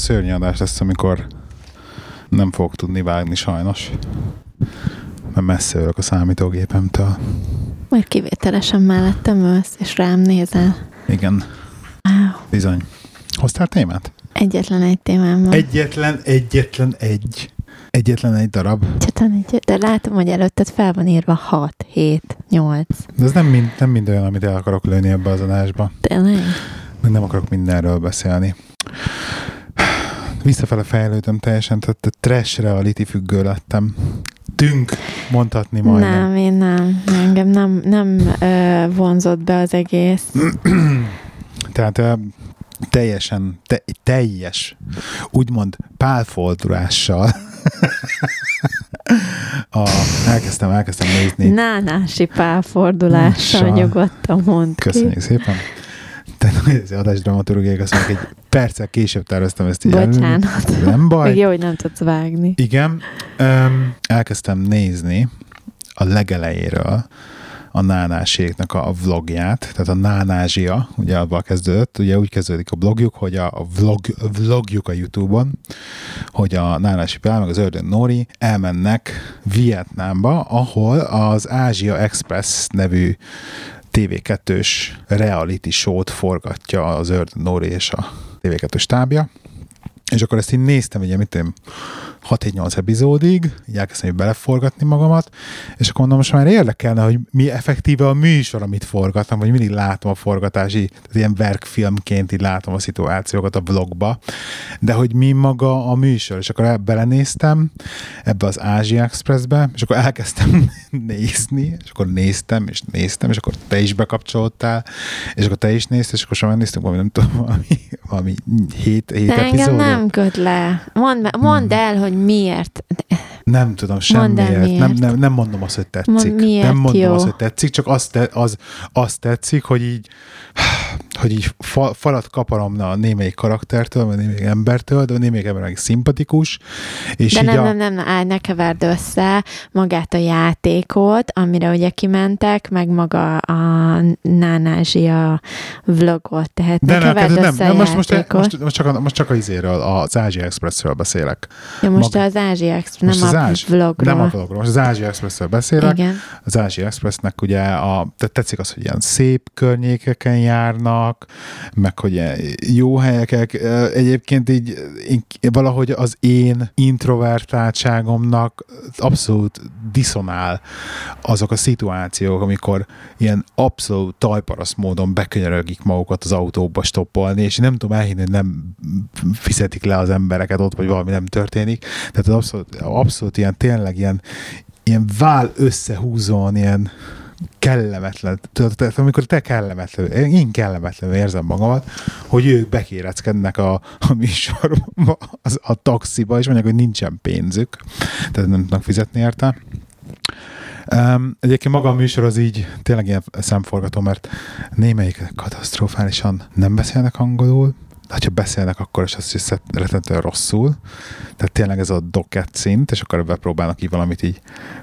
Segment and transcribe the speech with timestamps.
[0.00, 1.26] szörnyű adás lesz, amikor
[2.28, 3.90] nem fogok tudni vágni sajnos.
[5.34, 7.16] Mert messze ülök a számítógépemtől.
[7.88, 10.76] Majd kivételesen mellettem ülsz, és rám nézel.
[11.08, 11.44] Igen,
[12.08, 12.28] Wow.
[12.50, 12.82] bizony.
[13.40, 14.12] Hoztál témát?
[14.32, 15.52] Egyetlen egy témám van.
[15.52, 17.52] Egyetlen, egyetlen egy.
[17.90, 18.84] Egyetlen egy darab.
[18.94, 22.86] Egyetlen egy, de látom, hogy előtted fel van írva 6, 7, 8.
[23.16, 25.90] De ez nem mind, nem mind olyan, amit el akarok lőni ebbe az adásba.
[26.00, 26.42] Tényleg?
[27.00, 28.54] Meg nem akarok mindenről beszélni.
[30.42, 33.94] Visszafele fejlődöm teljesen, tehát a trash reality függő lettem.
[34.56, 34.92] Tünk,
[35.30, 36.10] mondhatni majdnem.
[36.10, 37.02] Nem, én nem.
[37.06, 40.22] Engem nem, nem ö, vonzott be az egész.
[41.72, 42.12] Tehát ö,
[42.90, 44.76] teljesen, te, teljes,
[45.30, 47.30] úgymond pálfoldulással
[49.70, 49.88] a,
[50.28, 51.48] elkezdtem, elkezdtem nézni.
[51.48, 54.82] Nánási pálfordulással nyugodtan mond ki.
[54.82, 55.54] Köszönjük szépen.
[56.40, 59.92] Tehát az adás dramaturgiai, azt mondják, egy perccel később terveztem ezt így.
[59.92, 60.84] Bocsánat.
[60.84, 61.28] Nem baj.
[61.28, 62.52] Még jó, hogy nem tudsz vágni.
[62.56, 63.00] Igen.
[63.38, 65.28] Um, elkezdtem nézni
[65.94, 67.04] a legelejéről
[67.72, 73.14] a nánáséknek a vlogját, tehát a nánázsia, ugye abban kezdődött, ugye úgy kezdődik a blogjuk,
[73.14, 74.00] hogy a a vlog,
[74.38, 75.58] vlogjuk a Youtube-on,
[76.26, 79.10] hogy a Nánási Pál meg az Ördön Nóri elmennek
[79.42, 83.16] Vietnámba, ahol az Ázsia Express nevű
[83.92, 89.30] TV2-s reality show-t forgatja az Ördön Nóri és a TV2 stábja.
[90.12, 91.54] És akkor ezt így néztem, ugye, mit tudom,
[92.28, 95.30] 6-7-8 epizódig, így elkezdtem beleforgatni magamat,
[95.76, 99.70] és akkor mondom, most már érdekelne, hogy mi effektíve a műsor, amit forgatom, vagy mindig
[99.70, 104.18] látom a forgatási, tehát ilyen verkfilmként így látom a szituációkat a vlogba,
[104.80, 107.70] de hogy mi maga a műsor, és akkor el- belenéztem
[108.24, 110.70] ebbe az Ázsia Expressbe, és akkor elkezdtem
[111.06, 114.84] nézni, és akkor néztem, és néztem, és akkor te is bekapcsoltál,
[115.34, 117.64] és akkor te is nézted, és akkor sem néztünk valami, nem tudom, valami,
[118.08, 118.34] valami
[118.82, 119.76] hét, hét De engem epizódot.
[119.76, 120.84] nem köt le.
[120.94, 122.84] Mondd, mondd el, hogy miért.
[123.44, 124.50] Nem tudom, semmiért.
[124.50, 124.98] Nem, miért.
[124.98, 126.12] nem, nem mondom azt, hogy tetszik.
[126.12, 127.12] Mond, miért nem mondom jó?
[127.12, 128.56] azt, hogy tetszik, csak azt, te, az,
[128.92, 130.08] azt tetszik, hogy így
[131.20, 135.62] hogy így fa, falat kaparom a némelyik karaktertől, vagy némelyik embertől, de a némelyik ember
[135.62, 136.58] meg szimpatikus.
[137.16, 141.70] És De nem, a, nem, nem, nem, állj, ne keverd össze magát a játékot, amire
[141.70, 143.54] ugye kimentek, meg maga a
[144.22, 145.40] Nánázsia
[145.84, 148.86] vlogot, tehát de ne nem, keverd nem, össze nem, a most, most, most, most, csak,
[148.86, 151.46] a, most csak az izéről, az Ázsia Expressről beszélek.
[151.82, 154.14] ja, most maga- az Ázsia Express, nem az a Ázs- vlogról.
[154.14, 155.98] Nem a vlogról, most az Ázsia Expressről beszélek.
[155.98, 156.14] Igen.
[156.44, 161.09] az Ázsia Expressnek ugye a, tetszik az, hogy ilyen szép környékeken járnak,
[161.74, 163.52] meg hogy ilyen jó helyek,
[163.94, 164.74] egyébként így
[165.08, 168.64] én, valahogy az én introvertáltságomnak
[168.96, 169.60] abszolút
[169.92, 170.60] diszonál
[171.22, 172.86] azok a szituációk, amikor
[173.18, 178.76] ilyen abszolút tajparaszt módon bekönyörögik magukat az autóba stoppolni, és nem tudom elhinni, hogy nem
[179.32, 181.84] fizetik le az embereket ott, vagy valami nem történik.
[182.10, 184.22] Tehát az abszolút, abszolút ilyen tényleg ilyen,
[184.82, 186.90] ilyen vál összehúzóan, ilyen
[187.58, 191.90] kellemetlen, tudod, tehát amikor te kellemetlen, én kellemetlenül érzem magamat,
[192.26, 197.76] hogy ők bekéreckednek a, a műsorba, az, a taxiba, és mondják, hogy nincsen pénzük,
[198.32, 199.56] tehát nem tudnak fizetni érte.
[200.96, 204.28] Um, egyébként maga a műsor az így tényleg ilyen szemforgató, mert
[204.74, 207.74] némelyik katasztrofálisan nem beszélnek angolul,
[208.10, 210.74] de ha beszélnek, akkor is azt hiszem rettentően rosszul.
[211.36, 214.40] Tehát tényleg ez a docket szint, és akkor ebben próbálnak így valamit így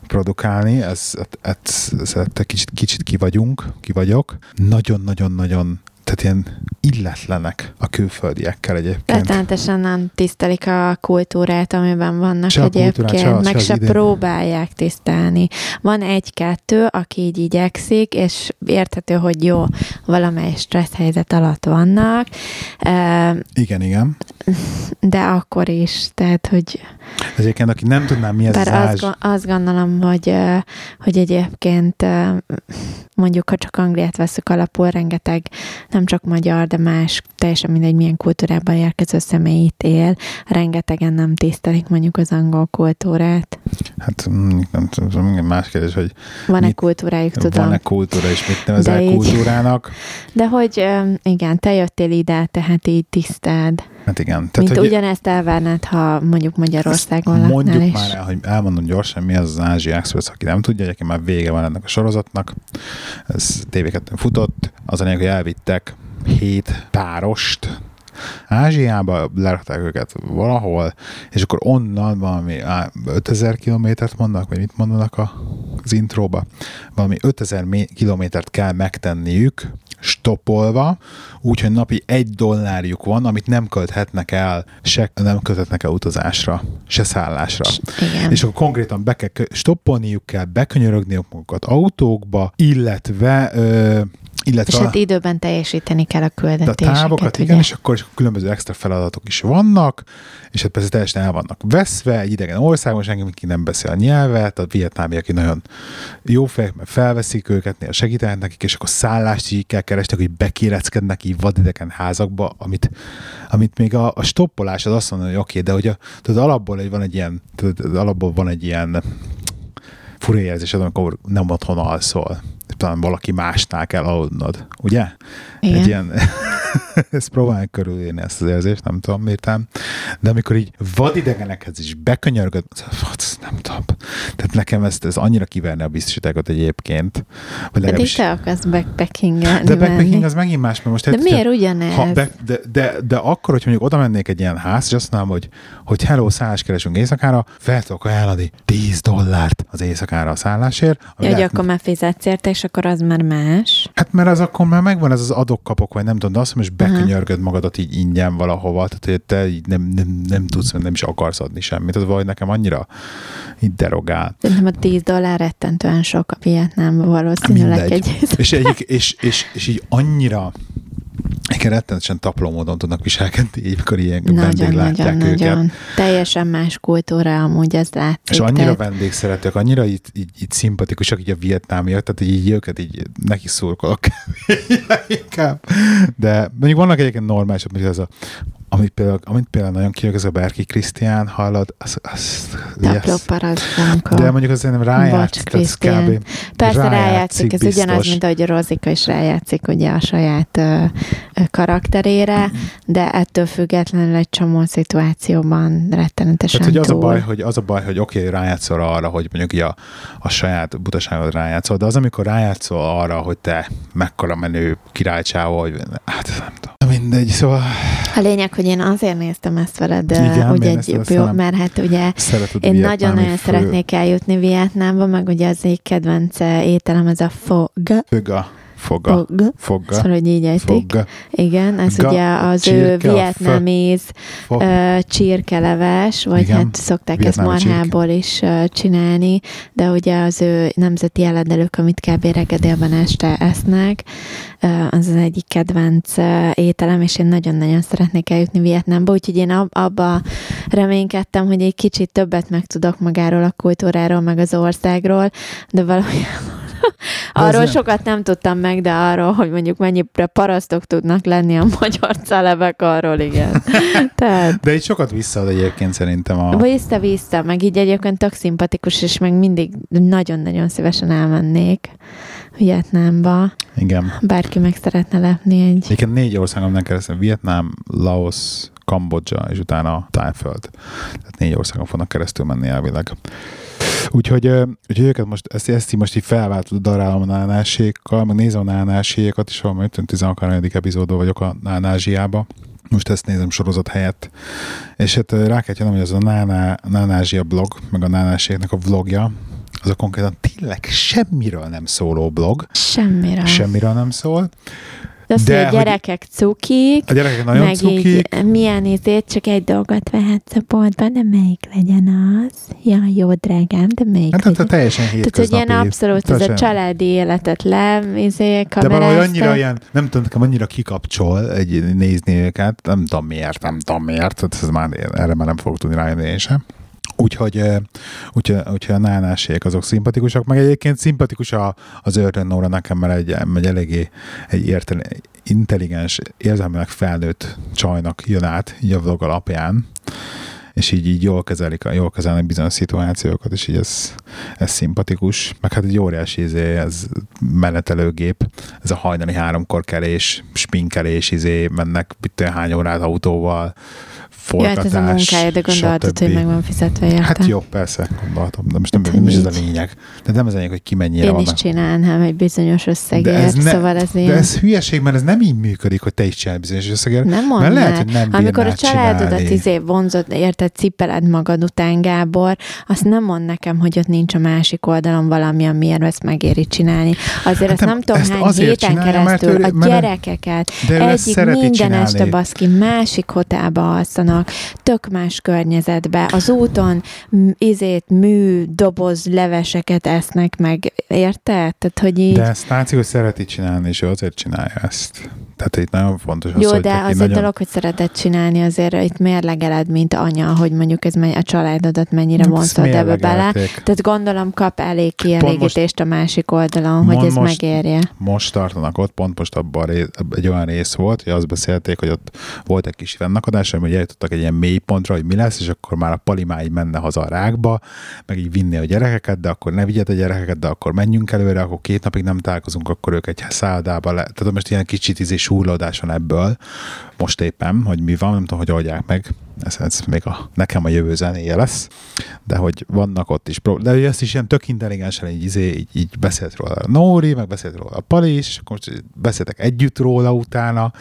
[0.07, 0.81] produkálni.
[0.81, 4.37] Ez, ez, ez, ez kicsit, kicsit ki vagyunk, ki vagyok.
[4.55, 6.45] Nagyon-nagyon-nagyon tehát ilyen
[6.79, 9.05] illetlenek a külföldiekkel egyébként.
[9.27, 13.57] Rettenetesen nem tisztelik a kultúrát, amiben vannak Se a kultúrát, egyébként, se a- meg se
[13.57, 15.47] az se próbálják tisztelni.
[15.81, 19.65] Van egy-kettő, aki így igyekszik, és érthető, hogy jó,
[20.05, 22.27] valamely stressz helyzet alatt vannak,
[23.53, 24.17] Igen, igen.
[24.99, 26.79] de akkor is, tehát, hogy
[27.37, 29.03] Egyébként, aki nem tudná, mi ez bár az ázs...
[29.19, 30.33] azt gondolom, hogy,
[30.99, 32.05] hogy egyébként
[33.15, 35.47] mondjuk, ha csak Angliát veszük alapul, rengeteg
[35.89, 40.15] nem csak magyar, de más, teljesen mindegy, milyen kultúrában érkező személy itt él,
[40.47, 43.59] rengetegen nem tisztelik mondjuk az angol kultúrát.
[43.97, 46.11] Hát mm, nem tudom, igen, más kérdés, hogy
[46.47, 47.63] Van-e Mit- kultúrájuk, tudom.
[47.63, 49.91] van-e kultúra, és mit nevezel De így- kultúrának.
[50.33, 50.87] De hogy
[51.23, 53.83] igen, te jöttél ide, tehát így tisztáld.
[54.07, 54.49] Hát igen.
[54.51, 57.91] Tehát, Mint hogy ugyanezt elvárnád, ha mondjuk Magyarországon laknál Mondjuk is.
[57.91, 61.23] már el, hogy elmondom gyorsan, mi az az Ázsia Express, aki nem tudja, egyébként már
[61.23, 62.53] vége van ennek a sorozatnak.
[63.27, 64.71] Ez tv futott.
[64.85, 65.95] Az a lényeg, hogy elvittek
[66.39, 67.79] hét párost
[68.47, 70.93] Ázsiába, lerakták őket valahol,
[71.31, 75.31] és akkor onnan valami á, 5000 kilométert mondanak, vagy mit mondanak a
[75.83, 76.43] az intróba,
[76.95, 77.65] valami 5000
[77.95, 80.97] kilométert kell megtenniük, stoppolva,
[81.41, 87.03] úgyhogy napi egy dollárjuk van, amit nem költhetnek el, se nem költhetnek el utazásra, se
[87.03, 87.65] szállásra.
[87.99, 88.31] Igen.
[88.31, 94.01] És akkor konkrétan be kell stoppolniuk kell, bekönyörögniuk magukat autókba, illetve ö,
[94.47, 96.95] illetve és hát időben teljesíteni kell a küldetéseket.
[96.95, 97.43] A távokat, ugye?
[97.43, 100.03] igen, és akkor, és akkor különböző extra feladatok is vannak,
[100.51, 103.91] és hát persze teljesen el vannak veszve, egy idegen országban, és engem ki nem beszél
[103.91, 105.61] a nyelvet, a vietnámiak, nagyon
[106.23, 110.31] jó fejek, mert felveszik őket, néha segítenek nekik, és akkor szállást így kell keresni, hogy
[110.31, 112.89] bekéreckednek így vadidegen házakba, amit,
[113.49, 116.43] amit még a, a stoppolás az azt mondja, hogy oké, okay, de hogy a, tudod,
[116.43, 119.03] alapból egy, van egy ilyen, tudod, alapból van egy ilyen
[120.17, 122.41] fura érzés, amikor nem otthon alszol
[122.77, 125.05] talán valaki másnál kell aludnod, ugye?
[125.59, 125.79] Igen.
[125.79, 126.11] Egy ilyen,
[127.09, 129.49] ezt próbálják körülírni ezt az érzést, nem tudom miért
[130.19, 132.63] de amikor így vadidegenekhez is bekönyörgöd,
[133.41, 133.83] nem tudom.
[134.35, 137.25] Tehát nekem ezt, ez annyira kiverne a biztosítágot egyébként.
[137.71, 141.05] Vagy Pedig te akarsz backpackingelni De backpacking az megint más, mert most...
[141.05, 141.93] De tehát, miért ugyanez?
[141.93, 145.11] Ha de, de, de, de, akkor, hogy mondjuk oda mennék egy ilyen ház, és azt
[145.11, 145.49] mondom, hogy,
[145.85, 151.01] hogy hello, szállás keresünk éjszakára, fel tudok ajánlani 10 dollárt az éjszakára a szállásért.
[151.19, 153.89] Ja, hogy akkor már fizetsz érte, és akkor az már más.
[153.93, 156.75] Hát mert az akkor már megvan ez az adok-kapok, vagy nem tudom, de azt mondom,
[156.77, 160.93] hogy bekönyörgöd magadat így ingyen valahova, tehát hogy te így nem, nem, nem tudsz, nem
[160.93, 162.87] is akarsz adni semmit, az vagy nekem annyira
[163.59, 164.35] így derogál.
[164.41, 168.17] Szerintem a 10 dollár rettentően sok a Vietnámban valószínűleg egy.
[168.37, 170.51] És, egy, és, és, és, így annyira
[171.59, 175.47] igen, rettenetesen tapló módon tudnak viselkedni, így, amikor ilyen nagyon, vendég látják nagyon, őket.
[175.47, 175.71] Nagyon.
[175.95, 178.29] Teljesen más kultúra amúgy ez látszik.
[178.29, 179.11] És annyira tehát...
[179.11, 183.99] szeretők, annyira így, így, így szimpatikusak így a vietnámiak, tehát így őket így neki szurkolok
[185.23, 185.65] inkább.
[186.15, 188.07] De mondjuk vannak egyébként normálisabb, mint ez a
[188.69, 193.25] amit például, amit például nagyon kijön, ez a Berki Krisztián, hallod, az, az yes.
[194.15, 196.23] De mondjuk az nem rájátszik, az kb.
[196.55, 197.83] Persze rájátszik, rájátszik ez biztos.
[197.83, 200.83] ugyanaz, mint ahogy a Rozika is rájátszik ugye a saját ö,
[201.33, 202.51] ö, karakterére,
[202.85, 206.95] de ettől függetlenül egy csomó szituációban rettenetesen Tehát, hogy az túl.
[206.95, 209.75] a baj, hogy, az a baj, hogy oké, okay, rájátszol arra, hogy mondjuk a,
[210.19, 215.73] a saját butaságod rájátszol, de az, amikor rájátszol arra, hogy te mekkora menő királycsávó, hogy
[216.05, 216.76] hát nem tudom.
[216.89, 217.61] Mindegy, szóval...
[218.15, 222.11] A lényeg, hogy én azért néztem ezt veled, Igen, ugye egy jó, mert hát ugye
[222.59, 227.71] én nagyon-nagyon szeretnék eljutni Vietnámba, meg ugye az egy kedvenc ételem, ez a fog.
[228.07, 228.49] Föga.
[228.77, 229.25] Foga.
[229.27, 229.53] Fog.
[229.57, 229.93] Foga.
[229.93, 230.93] Szóval, hogy így ejtik.
[231.31, 234.01] Igen, ez Ga, ugye az csirke, ő vietnaméz
[234.49, 238.17] uh, csirkeleves, vagy Igen, hát szokták ezt marhából csirke.
[238.17, 239.39] is uh, csinálni,
[239.73, 242.25] de ugye az ő nemzeti elendelők, amit kb.
[242.25, 244.03] regedélben este esznek,
[244.61, 249.49] uh, az az egyik kedvenc uh, ételem, és én nagyon-nagyon szeretnék eljutni Vietnámba, úgyhogy én
[249.49, 250.21] ab, abba
[250.69, 255.29] reménykedtem, hogy egy kicsit többet megtudok magáról a kultúráról, meg az országról,
[255.71, 256.65] de valójában
[257.33, 257.71] arról nem...
[257.71, 262.81] sokat nem tudtam meg, de arról, hogy mondjuk mennyire parasztok tudnak lenni a magyar celebek,
[262.81, 263.63] arról igen.
[264.15, 264.59] Tehát...
[264.59, 266.57] De itt sokat visszaad egyébként szerintem a...
[266.57, 271.89] Vissza-vissza, meg így egyébként tök szimpatikus, és meg mindig nagyon-nagyon szívesen elmennék
[272.57, 273.51] Vietnámba.
[273.75, 274.13] Igen.
[274.21, 275.83] Bárki meg szeretne lepni egy...
[275.85, 277.17] Egyébként négy országon nem keresztül.
[277.17, 280.69] Vietnám, Laos, Kambodzsa, és utána Tájföld.
[281.11, 283.11] Tehát négy országon fognak keresztül menni elvileg.
[284.09, 284.47] Úgyhogy,
[284.89, 288.71] úgyhogy őket most, ezt, ezt így most így felváltod darálom a nánásékkal, meg nézem a
[288.71, 290.59] nánásékat is, valami 13.
[290.73, 292.45] epizódban vagyok a nánázsiába.
[292.89, 294.29] Most ezt nézem sorozat helyett.
[294.95, 298.77] És hát rá kell jönnöm, hogy ez a Náná, Nánázsia blog, meg a nánáségnek a
[298.77, 299.31] vlogja,
[299.81, 302.67] az a konkrétan tényleg semmiről nem szóló blog.
[302.71, 303.45] Semmiről.
[303.45, 304.49] Semmiről nem szól.
[305.27, 308.05] De azt, De, hogy a gyerekek cukik, a gyerekek nagyon meg cukik.
[308.05, 312.75] Így, milyen izét, csak egy dolgot vehetsz a boltban, de melyik legyen az?
[312.83, 314.57] Ja, jó, drágám, de melyik hát, legyen?
[314.57, 315.05] Hát, teljesen.
[315.05, 316.51] Tehát, hogy ilyen abszolút teljesen.
[316.51, 321.51] ez a családi életet le, izé, De valahogy annyira ilyen, nem tudom, nekem annyira kikapcsol
[321.51, 325.77] egy, nézni őket, nem tudom miért, nem tudom miért, ez már, erre már nem fogok
[325.77, 326.63] tudni rájönni én sem.
[327.17, 327.63] Úgyhogy,
[328.33, 333.13] úgyhogy, úgyhogy a nánásék azok szimpatikusak, meg egyébként szimpatikus a, az Örtön Nóra nekem, mert
[333.13, 334.09] egy, egy eléggé
[334.47, 335.05] egy értelen,
[335.43, 339.87] intelligens, érzelmileg felnőtt csajnak jön át így a vlog alapján,
[340.77, 344.13] és így, így jól kezelik, jól kezelnek bizonyos szituációkat, és így ez,
[344.57, 345.53] ez szimpatikus.
[345.61, 347.05] Meg hát egy óriási izé, ez
[347.51, 348.49] menetelőgép,
[348.83, 353.73] ez a hajnali háromkor kelés, sminkelés, izé, mennek mit hány órát autóval,
[354.47, 356.23] forgatás, Jöhet ez a munkája, de gondoltad, stb.
[356.23, 357.21] hogy meg van fizetve érte.
[357.23, 359.89] Hát jó, persze, gondoltam, de most nem, Hát, nem is ez a lényeg.
[360.25, 361.41] De nem ez a lényeg, hogy ki mennyire Én van.
[361.41, 364.37] is meg- csinálnám egy bizonyos összegért, ne- szóval ez de ilyen...
[364.37, 367.23] ez hülyeség, mert ez nem így működik, hogy te is csinálj bizonyos összegért.
[367.25, 369.53] Nem Mert lehet, hogy nem Amikor a családodat csinálni.
[369.55, 372.55] izé vonzott, érted, cipeled magad után, Gábor,
[372.87, 377.13] azt nem mond nekem, hogy ott nincs a másik oldalon valami, amiért ezt megéri csinálni.
[377.43, 381.35] Azért Hát azt nem, nem tudom ezt hány héten keresztül ő- a gyerekeket De egyik
[381.45, 384.36] minden este baszki, másik hotelba alszanak,
[384.83, 387.01] tök más környezetbe, az úton
[387.57, 391.75] izét, mű, doboz, leveseket esznek meg, érted?
[391.75, 392.35] Tehát, hogy így...
[392.35, 395.29] De ezt hogy szereti csinálni, és ő azért csinálja ezt.
[395.57, 397.33] Tehát itt nagyon fontos az, Jó, hogy de az egy nagyon...
[397.33, 402.47] dolog, hogy szereted csinálni, azért itt mérlegeled, mint anya, hogy mondjuk ez a családodat mennyire
[402.47, 403.51] vonzod ebbe bele.
[403.51, 407.99] Tehát gondolom kap elég kielégítést a másik oldalon, hogy ez most- megérje.
[408.17, 412.09] most tartanak ott, pont most abban rész, egy olyan rész volt, hogy azt beszélték, hogy
[412.09, 415.97] ott volt egy kis fennakadás, hogy eljutottak egy ilyen mélypontra, hogy mi lesz, és akkor
[415.97, 417.79] már a palimáig menne haza a rákba,
[418.25, 421.61] meg így vinni a gyerekeket, de akkor ne vigyed a gyerekeket, de akkor menjünk előre,
[421.61, 424.27] akkor két napig nem találkozunk, akkor ők egy szállodába le.
[424.33, 426.57] Tehát most ilyen kicsit súrlódás van ebből,
[427.17, 429.33] most éppen, hogy mi van, nem tudom, hogy oldják meg.
[429.61, 431.87] Ez, ez még a, nekem a jövő zenéje lesz,
[432.43, 435.67] de hogy vannak ott is prób- de ő ezt is ilyen tök intelligensen így, izé,
[435.67, 439.59] így, így beszélt róla a Nóri, meg beszélt róla a Pali is, akkor most beszéltek
[439.59, 440.91] együtt róla utána,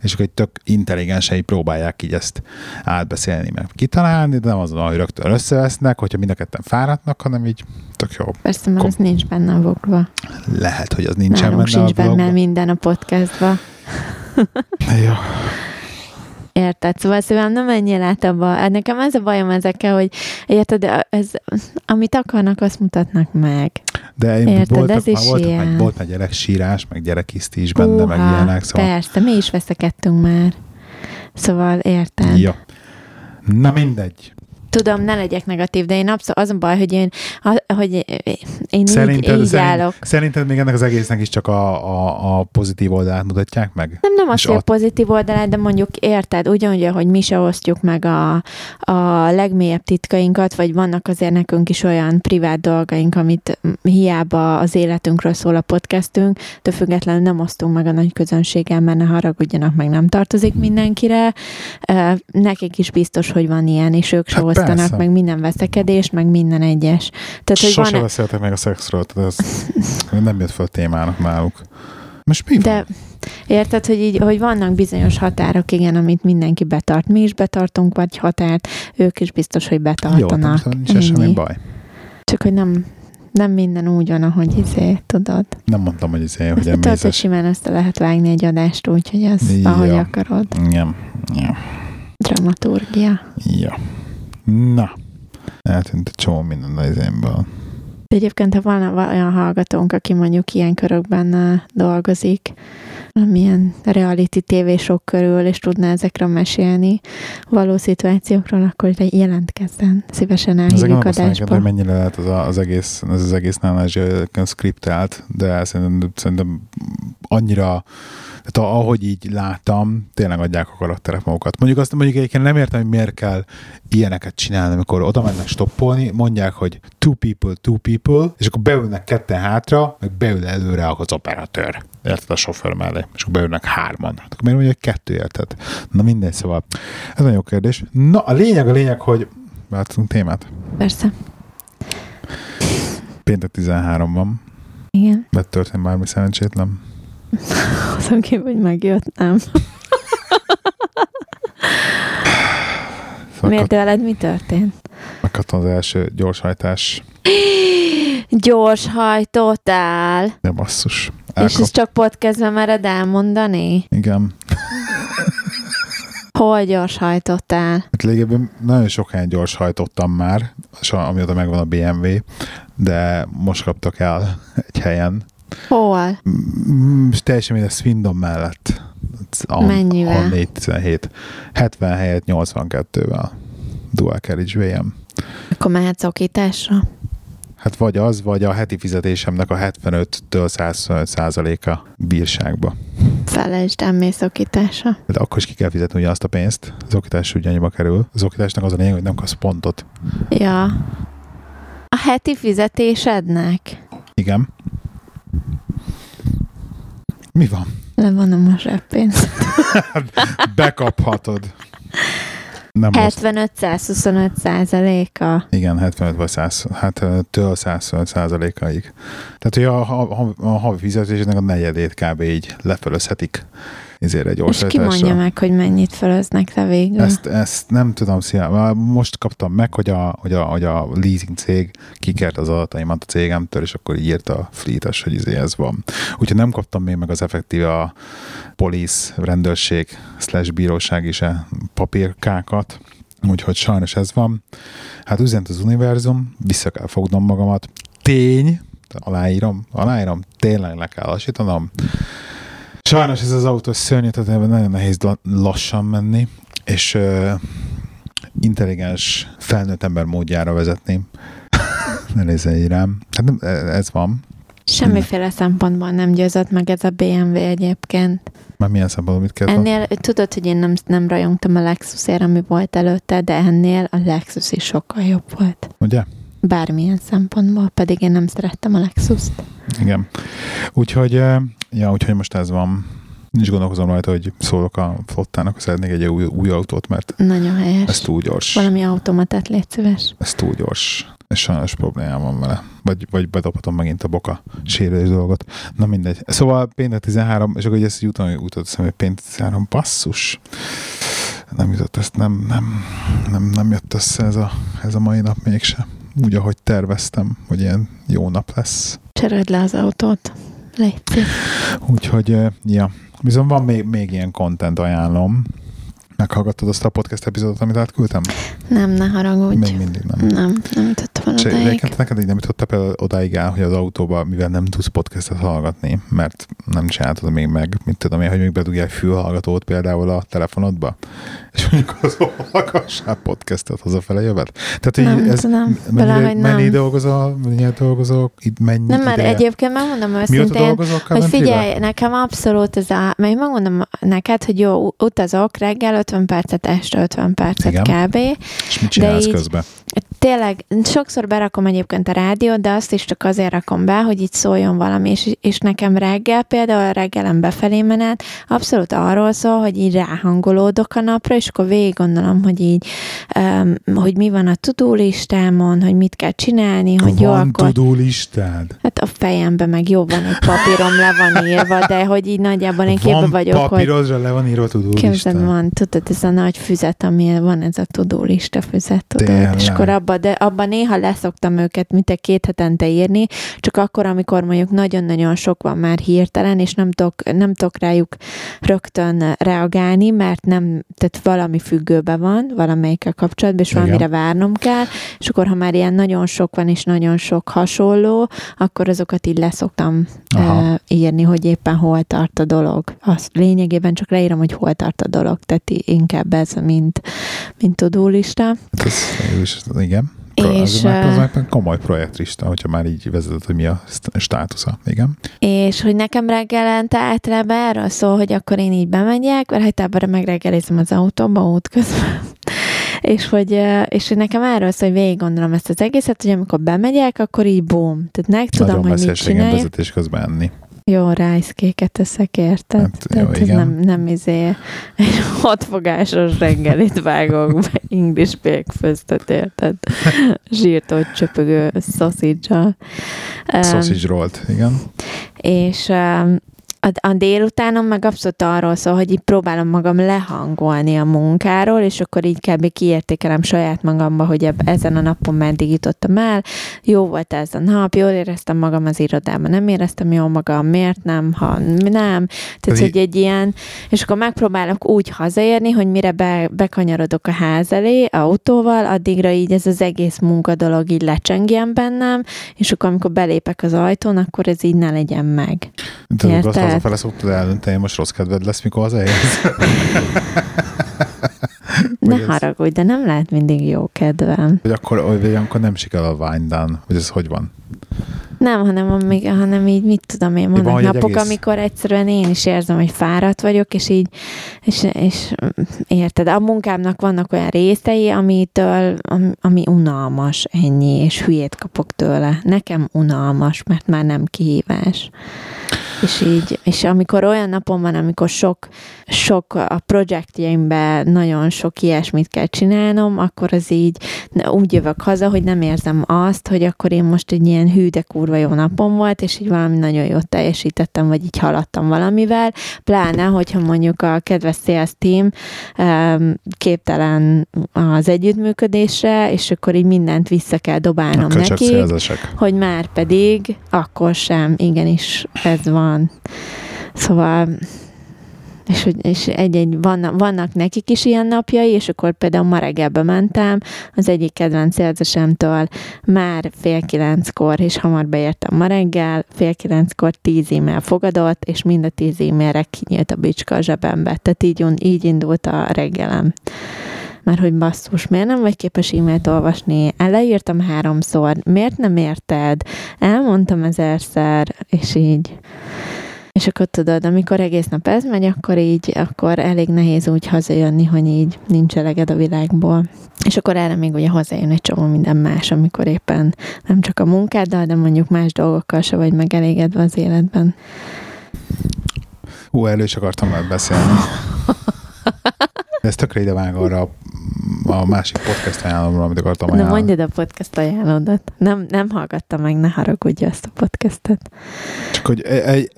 [0.00, 2.42] és akkor egy tök intelligensen így próbálják így ezt
[2.84, 7.46] átbeszélni, meg kitalálni, de nem azon, hogy rögtön összevesznek, hogyha mind a ketten fáradnak, hanem
[7.46, 7.64] így
[7.96, 8.24] tök jó.
[8.42, 10.08] Persze, mert Kom- ez nincs benne a vlogba.
[10.58, 13.58] Lehet, hogy az nincsen Nálunk benne sincs a benne minden a podcastba.
[15.04, 15.12] Jó.
[16.52, 16.98] Érted?
[16.98, 18.68] Szóval szívem, nem menjél át abba.
[18.68, 20.10] Nekem ez a bajom ezekkel, hogy
[20.46, 21.30] érted, ez,
[21.86, 23.70] amit akarnak, azt mutatnak meg.
[24.14, 25.66] De én Érted, voltak, ez is voltak, ilyen.
[25.66, 29.50] meg, volt már gyereksírás, meg gyerekiszti is benne, meg Húha, ilyenek, szóval Persze, mi is
[29.50, 30.52] veszekedtünk már.
[31.34, 32.38] Szóval érted?
[32.38, 32.56] Ja.
[33.46, 34.32] Na mindegy.
[34.72, 37.08] Tudom, ne legyek negatív, de én abszolút az a baj, hogy én,
[37.76, 38.04] hogy
[38.70, 39.94] én Szerinted, így, így szerint, állok.
[40.00, 43.98] szerinted még ennek az egésznek is csak a, a, a pozitív oldalát mutatják meg?
[44.00, 47.80] Nem, nem azt, hogy a pozitív oldalát, de mondjuk érted, ugyanúgy, hogy mi se osztjuk
[47.80, 48.32] meg a,
[48.78, 55.32] a legmélyebb titkainkat, vagy vannak azért nekünk is olyan privát dolgaink, amit hiába az életünkről
[55.32, 59.88] szól a podcastünk, de függetlenül nem osztunk meg a nagy közönséggel, mert ne haragudjanak, meg
[59.88, 61.34] nem tartozik mindenkire.
[62.26, 64.96] Nekik is biztos, hogy van ilyen, és ők se Hát osztanak persze.
[64.96, 67.10] meg minden veszekedést, meg minden egyes.
[67.10, 69.66] Tehát, hogy Sose van beszéltek meg a szexről, tehát ez
[70.24, 71.60] nem jött fel témának náluk.
[72.24, 72.62] Most mi van?
[72.62, 72.86] De
[73.46, 77.06] érted, hogy így, hogy vannak bizonyos határok, igen, amit mindenki betart.
[77.08, 80.64] Mi is betartunk vagy határt, ők is biztos, hogy Jó, betartanak.
[80.64, 81.56] nem nincs semmi baj.
[82.24, 82.86] Csak, hogy nem,
[83.32, 85.44] nem minden úgy van, ahogy izé, tudod.
[85.64, 87.16] Nem mondtam, hogy izé, hogy Ezt tudod, hogy emészes.
[87.16, 89.70] simán össze lehet vágni egy adást úgy, hogy ez, Ja.
[89.70, 90.46] ahogy akarod.
[90.66, 90.94] Igen.
[91.34, 91.56] Ja.
[92.16, 93.20] Dramaturgia.
[93.36, 93.76] ja.
[94.44, 94.92] Na.
[95.62, 97.46] Eltűnt egy csomó minden az izénből.
[98.12, 102.52] De egyébként, ha van olyan hallgatónk, aki mondjuk ilyen körökben dolgozik,
[103.12, 107.00] valamilyen reality tévésok körül, és tudna ezekről mesélni,
[107.50, 110.04] való szituációkról, akkor jelentkezzen.
[110.10, 111.54] Szívesen elhívjuk azt neked, adásba.
[111.54, 113.98] hogy mennyire lehet az, a, az egész, ez az egész nálás
[114.44, 116.60] skriptált, de szerintem, szerintem
[117.28, 117.84] annyira,
[118.50, 121.58] tehát ahogy így láttam, tényleg adják a karakterek magukat.
[121.58, 123.44] Mondjuk azt mondjuk egyébként nem értem, hogy miért kell
[123.88, 129.04] ilyeneket csinálni, amikor oda mennek stoppolni, mondják, hogy two people, two people, és akkor beülnek
[129.04, 131.82] ketten hátra, meg beül előre az operatőr.
[132.04, 134.14] Érted a sofőr mellé, és akkor beülnek hárman.
[134.16, 135.56] Hát Akkor miért mondja, hogy kettő érted?
[135.90, 136.64] Na mindegy, szóval
[137.10, 137.84] ez nagyon jó kérdés.
[137.90, 139.28] Na, a lényeg, a lényeg, hogy
[139.68, 140.46] változunk témát.
[140.78, 141.12] Persze.
[143.22, 144.40] Péntek 13 van,
[144.90, 145.26] Igen.
[145.30, 146.80] mert történt bármi szerencsétlen.
[147.96, 149.38] Azon kívül, hogy megjött, nem.
[153.34, 154.74] Szóval Miért veled mi történt?
[155.20, 157.02] megkaptam az első gyorshajtás.
[158.28, 160.32] Gyors hajtottál.
[160.40, 161.06] De basszus.
[161.06, 161.60] És Elkap...
[161.60, 163.84] ezt csak podcastben mered elmondani?
[163.88, 164.34] Igen.
[166.38, 167.72] Hol gyors hajtottál?
[167.78, 170.52] Hát lényegében nagyon sok helyen gyors hajtottam már,
[170.90, 172.16] amióta megvan a BMW,
[172.76, 175.22] de most kaptak el egy helyen.
[175.68, 176.18] Hol?
[176.70, 178.82] Mm, teljesen minden Swindon mellett.
[179.46, 180.16] A, Mennyivel?
[180.16, 181.10] A 417.
[181.52, 183.30] 70 helyett 82-vel.
[183.90, 184.86] Dual Carriage VM.
[185.50, 186.82] Akkor mehetsz okításra?
[187.56, 192.74] Hát vagy az, vagy a heti fizetésemnek a 75-től 125 százaléka bírságba.
[193.24, 194.96] Felejtsd el, mész okításra.
[195.06, 196.74] De akkor is ki kell fizetni ugye azt a pénzt.
[196.86, 198.06] Az oktatás ugye annyiba kerül.
[198.14, 199.86] Az oktatásnak az a lényeg, hogy nem kapsz pontot.
[200.28, 200.62] Ja.
[201.88, 203.86] A heti fizetésednek?
[204.14, 204.48] Igen.
[207.32, 207.66] Mi van?
[207.94, 209.28] Levonom a zseppénzt.
[210.56, 211.54] Bekaphatod.
[212.72, 213.16] Nem rossz.
[213.20, 215.46] 75-125 százaléka.
[215.50, 218.92] Igen, 75 vagy 100, hát től 105 százalékaig.
[219.38, 222.20] Tehát, hogy a, a, a havi fizetésnek a negyedét kb.
[222.20, 223.44] így lefölözhetik
[224.02, 227.00] ezért egy És ki mondja meg, hogy mennyit felöznek te végül?
[227.00, 228.72] Ezt, ezt nem tudom, szia.
[228.74, 233.06] Most kaptam meg, hogy a, hogy a, hogy a leasing cég kikert az adataimat a
[233.06, 235.84] cégemtől, és akkor írta a fleetes, hogy izé ez van.
[236.18, 237.92] Úgyhogy nem kaptam még meg az effektíve a
[238.56, 241.22] police, rendőrség, slash bíróság is
[241.74, 242.80] papírkákat,
[243.28, 244.42] úgyhogy sajnos ez van.
[245.04, 247.68] Hát üzent az univerzum, vissza kell fognom magamat.
[248.02, 248.60] Tény,
[248.98, 251.70] aláírom, aláírom, tényleg le kell lassítanom.
[252.92, 256.28] Sajnos ez az autó szörnyű, tehát nagyon nehéz la- lassan menni,
[256.64, 257.30] és uh,
[258.40, 261.00] intelligens felnőtt ember módjára vezetni.
[262.14, 262.98] ne nézzen rám.
[263.10, 264.20] Hát nem, ez van.
[264.64, 268.32] Semmiféle szempontból nem győzött meg ez a BMW egyébként.
[268.56, 272.42] Már milyen szempontból mit kell Ennél, tudod, hogy én nem, nem rajongtam a Lexusért, ami
[272.48, 275.74] volt előtte, de ennél a Lexus is sokkal jobb volt.
[275.78, 276.04] Ugye?
[276.40, 279.42] Bármilyen szempontból, pedig én nem szerettem a Lexus-t.
[279.80, 280.06] Igen.
[280.72, 282.86] Úgyhogy, uh, ja, úgyhogy most ez van.
[283.30, 287.56] Nincs gondolkozom rajta, hogy szólok a flottának, hogy szeretnék egy új, új autót, mert Nagyon
[287.56, 287.88] helyes.
[287.88, 288.54] ez túl gyors.
[288.54, 290.14] Valami automatát légy szíves.
[290.18, 291.12] Ez túl gyors.
[291.28, 292.62] És sajnos problémám van vele.
[292.82, 295.44] Vagy, vagy bedobhatom megint a boka sérülés dolgot.
[295.76, 296.18] Na mindegy.
[296.26, 300.40] Szóval péntek 13, és akkor ugye ezt jutott, jutott eszembe, hogy péntek 13, basszus.
[301.56, 302.84] Nem jutott, ezt nem, nem,
[303.30, 304.50] nem, nem jött össze ez a,
[304.82, 305.86] ez a mai nap mégse.
[306.24, 308.98] Úgy, ahogy terveztem, hogy ilyen jó nap lesz.
[309.12, 310.32] Cseréld le az autót.
[310.76, 311.02] Légy.
[311.86, 312.90] Úgyhogy, ja.
[313.20, 315.44] Viszont van még, még ilyen content ajánlom.
[316.16, 318.22] Meghallgattad azt a podcast epizódot, amit átküldtem?
[318.72, 319.56] Nem, ne haragudj.
[319.56, 320.26] Még mindig nem.
[320.28, 321.66] Nem, nem jutottam el odáig.
[321.66, 325.38] egyébként neked így nem jutotta például odáig el, hogy az autóba, mivel nem tudsz podcastet
[325.38, 330.22] hallgatni, mert nem csináltad még meg, mint tudom én, hogy még bedugják fülhallgatót például a
[330.30, 330.96] telefonodba,
[331.52, 332.16] és mondjuk az
[332.52, 334.58] hallgassál podcastet hazafele jövet.
[334.80, 336.56] Tehát, Nem hogy ez tudom, mennyire, valahogy nem.
[336.56, 339.34] mennyi dolgozol, mennyire dolgozol, itt mennyi Nem, mert ideje?
[339.34, 340.76] egyébként megmondom őszintén,
[341.08, 346.66] hogy figyelj, nekem abszolút ez a, mert megmondom neked, hogy jó, utazok reggel 50 percet,
[346.66, 347.84] este 50 percet Igen.
[348.06, 348.16] kb.
[348.68, 349.64] És mit csinálsz így- közben?
[350.22, 354.32] Tényleg, sokszor berakom egyébként a rádiót, de azt is csak azért rakom be, hogy itt
[354.32, 359.76] szóljon valami, és, és nekem reggel, például a reggelen befelé menet, abszolút arról szól, hogy
[359.78, 362.86] így ráhangolódok a napra, és akkor végig gondolom, hogy így,
[363.36, 367.92] um, hogy mi van a tudulistámon, hogy mit kell csinálni, hogy jó, van akkor tudó
[367.92, 368.76] listád?
[368.82, 372.84] Hát a fejemben meg jó van, egy papírom le van írva, de hogy így nagyjából
[372.84, 375.54] én képbe vagyok, hogy papírozra le van írva tudó képzeld listád?
[375.54, 379.54] van, tudod, ez a nagy füzet, ami van, ez a tudólista füzet, tudod, Tényleg?
[379.56, 383.26] és akkor abba, de abban néha leszoktam őket, mint egy két hetente írni,
[383.58, 388.16] csak akkor, amikor mondjuk nagyon-nagyon sok van már hirtelen, és nem tudok, nem tudok rájuk
[388.60, 393.82] rögtön reagálni, mert nem, tehát valami függőbe van, valamelyikkel kapcsolatban, és Igen.
[393.82, 394.84] valamire várnom kell,
[395.18, 399.38] és akkor, ha már ilyen nagyon sok van, és nagyon sok hasonló, akkor azokat így
[399.38, 400.78] leszoktam Aha.
[400.88, 402.84] írni, hogy éppen hol tart a dolog.
[403.00, 407.00] Azt lényegében csak leírom, hogy hol tart a dolog, tehát inkább ez, mint,
[407.62, 408.42] mint tudólista.
[408.44, 408.94] Hát ez,
[409.32, 410.12] ez is, igen.
[410.34, 413.82] Pro, És, az, meg, az meg komoly projektlista, hogyha már így vezetett, hogy mi a
[414.14, 414.78] státusza.
[414.84, 415.18] Igen.
[415.38, 420.78] És hogy nekem reggelente általában erről szól, hogy akkor én így bemegyek, mert általában megreggelizem
[420.78, 422.20] az autóba útközben.
[423.00, 426.60] és hogy, és hogy nekem erről szól, hogy végig gondolom ezt az egészet, hogy amikor
[426.60, 428.08] bemegyek, akkor így boom.
[428.10, 429.52] Tehát meg tudom, Nagyon hogy mit csináljak.
[429.52, 430.50] vezetés közben enni.
[430.84, 432.80] Jó, rájszkéket teszek, érted?
[432.80, 433.56] Hát, jó, Tehát igen.
[433.56, 434.46] nem, nem izé
[434.96, 439.74] egy hatfogásos reggelit vágok be, English breakfast érted?
[440.50, 441.72] Zsírtott csöpögő.
[443.50, 444.80] Sausage rolled, igen.
[445.36, 446.36] És um,
[446.86, 452.00] a, a délutánom meg abszolút arról szól, hogy így próbálom magam lehangolni a munkáról, és
[452.00, 452.72] akkor így kb.
[452.72, 456.42] kiértékelem saját magamba, hogy eb- ezen a napon meddig jutottam el,
[456.82, 461.04] jó volt ez a nap, jól éreztem magam az irodában, nem éreztem jól magam, miért
[461.04, 462.26] nem, ha nem,
[462.60, 463.54] tehát hogy egy ilyen,
[463.88, 469.52] és akkor megpróbálok úgy hazaérni, hogy mire be, bekanyarodok a ház elé autóval, addigra így
[469.52, 472.22] ez az egész munkadolog így lecsengjen bennem,
[472.56, 475.70] és akkor amikor belépek az ajtón, akkor ez így ne legyen meg.
[476.16, 476.71] Azt Érted?
[476.72, 479.40] Hazafele szoktad eldönteni, most rossz kedved lesz, mikor hazaérsz.
[481.98, 484.58] Ne Vagy ez- haragudj, de nem lehet mindig jó kedvem.
[484.62, 487.52] Vagy akkor, vagy akkor nem sikerül a wind down, vagy ez hogy van?
[488.38, 491.58] Nem, hanem, amíg, hanem így mit tudom én, van, vannak hogy egy napok, egész- amikor
[491.58, 494.06] egyszerűen én is érzem, hogy fáradt vagyok, és így,
[494.64, 495.32] és, és
[495.86, 502.38] érted, a munkámnak vannak olyan részei, amitől, ami, ami unalmas, ennyi, és hülyét kapok tőle.
[502.42, 505.10] Nekem unalmas, mert már nem kihívás.
[506.02, 508.68] És így, és amikor olyan napon van, amikor sok,
[509.06, 513.96] sok a projektjeimben nagyon sok ilyesmit kell csinálnom, akkor az így
[514.44, 518.02] úgy jövök haza, hogy nem érzem azt, hogy akkor én most egy ilyen hű, de
[518.02, 522.52] kurva jó napom volt, és így valami nagyon jót teljesítettem, vagy így haladtam valamivel,
[522.84, 525.30] pláne, hogyha mondjuk a kedves sales team
[526.58, 531.82] képtelen az együttműködésre, és akkor így mindent vissza kell dobálnom neki,
[532.36, 535.91] hogy már pedig akkor sem, igenis ez van.
[536.94, 537.48] Szóval
[538.68, 543.58] és, és egy-egy, vannak, vannak nekik is ilyen napjai, és akkor például ma reggelbe mentem,
[543.94, 545.68] az egyik kedvenc érzesemtől
[546.06, 551.84] már fél kilenckor, és hamar beértem ma reggel, fél kilenckor tíz e-mail fogadott, és mind
[551.84, 554.16] a tíz e-mailre kinyílt a bicska a zsebembe.
[554.16, 556.32] Tehát így, így indult a reggelem
[557.22, 559.92] mert hogy basszus, miért nem vagy képes e-mailt olvasni?
[559.96, 562.62] Eleírtam háromszor, miért nem érted?
[562.98, 565.38] Elmondtam ezerszer, és így.
[566.32, 570.84] És akkor tudod, amikor egész nap ez megy, akkor így, akkor elég nehéz úgy hazajönni,
[570.84, 572.84] hogy így nincs eleged a világból.
[573.24, 576.34] És akkor erre még ugye hozzájön egy csomó minden más, amikor éppen
[576.66, 580.54] nem csak a munkáddal, de mondjuk más dolgokkal se vagy megelégedve az életben.
[582.50, 583.92] Hú, elő is akartam már beszélni.
[585.82, 586.88] Ez tökre ide vág arra
[587.64, 589.70] a másik podcast ajánlomra, amit akartam ajánlani.
[589.70, 591.32] Na mondjad a podcast ajánlódat.
[591.38, 594.30] Nem, nem hallgattam meg, ne haragudj ezt a podcastet.
[594.92, 595.72] Csak hogy egy, egy,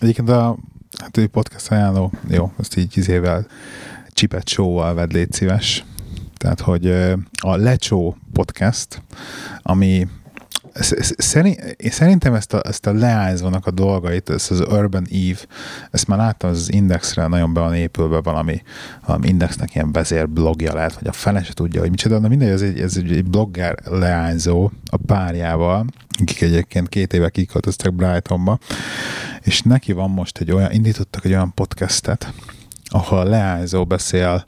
[0.00, 0.56] egyébként a
[0.98, 3.46] hát egy podcast ajánló, jó, ezt így izével
[4.12, 5.84] csipet show-val vedd légy szíves.
[6.36, 6.86] Tehát, hogy
[7.40, 9.02] a Lecsó podcast,
[9.62, 10.08] ami
[11.88, 15.38] Szerintem ezt a, ezt a leányzvanak a dolgait, ezt az Urban Eve,
[15.90, 18.62] ezt már láttam az Indexre, nagyon be van épülve valami,
[19.06, 22.62] valami Indexnek ilyen vezérblogja lehet, vagy a fele se tudja, hogy micsoda, de mindegy, ez
[22.62, 25.84] egy, ez egy blogger leányzó a párjával,
[26.20, 28.58] akik egyébként két éve kiköltöztek Brightonba,
[29.42, 32.32] és neki van most egy olyan, indítottak egy olyan podcastet,
[32.84, 34.44] ahol a leányzó beszél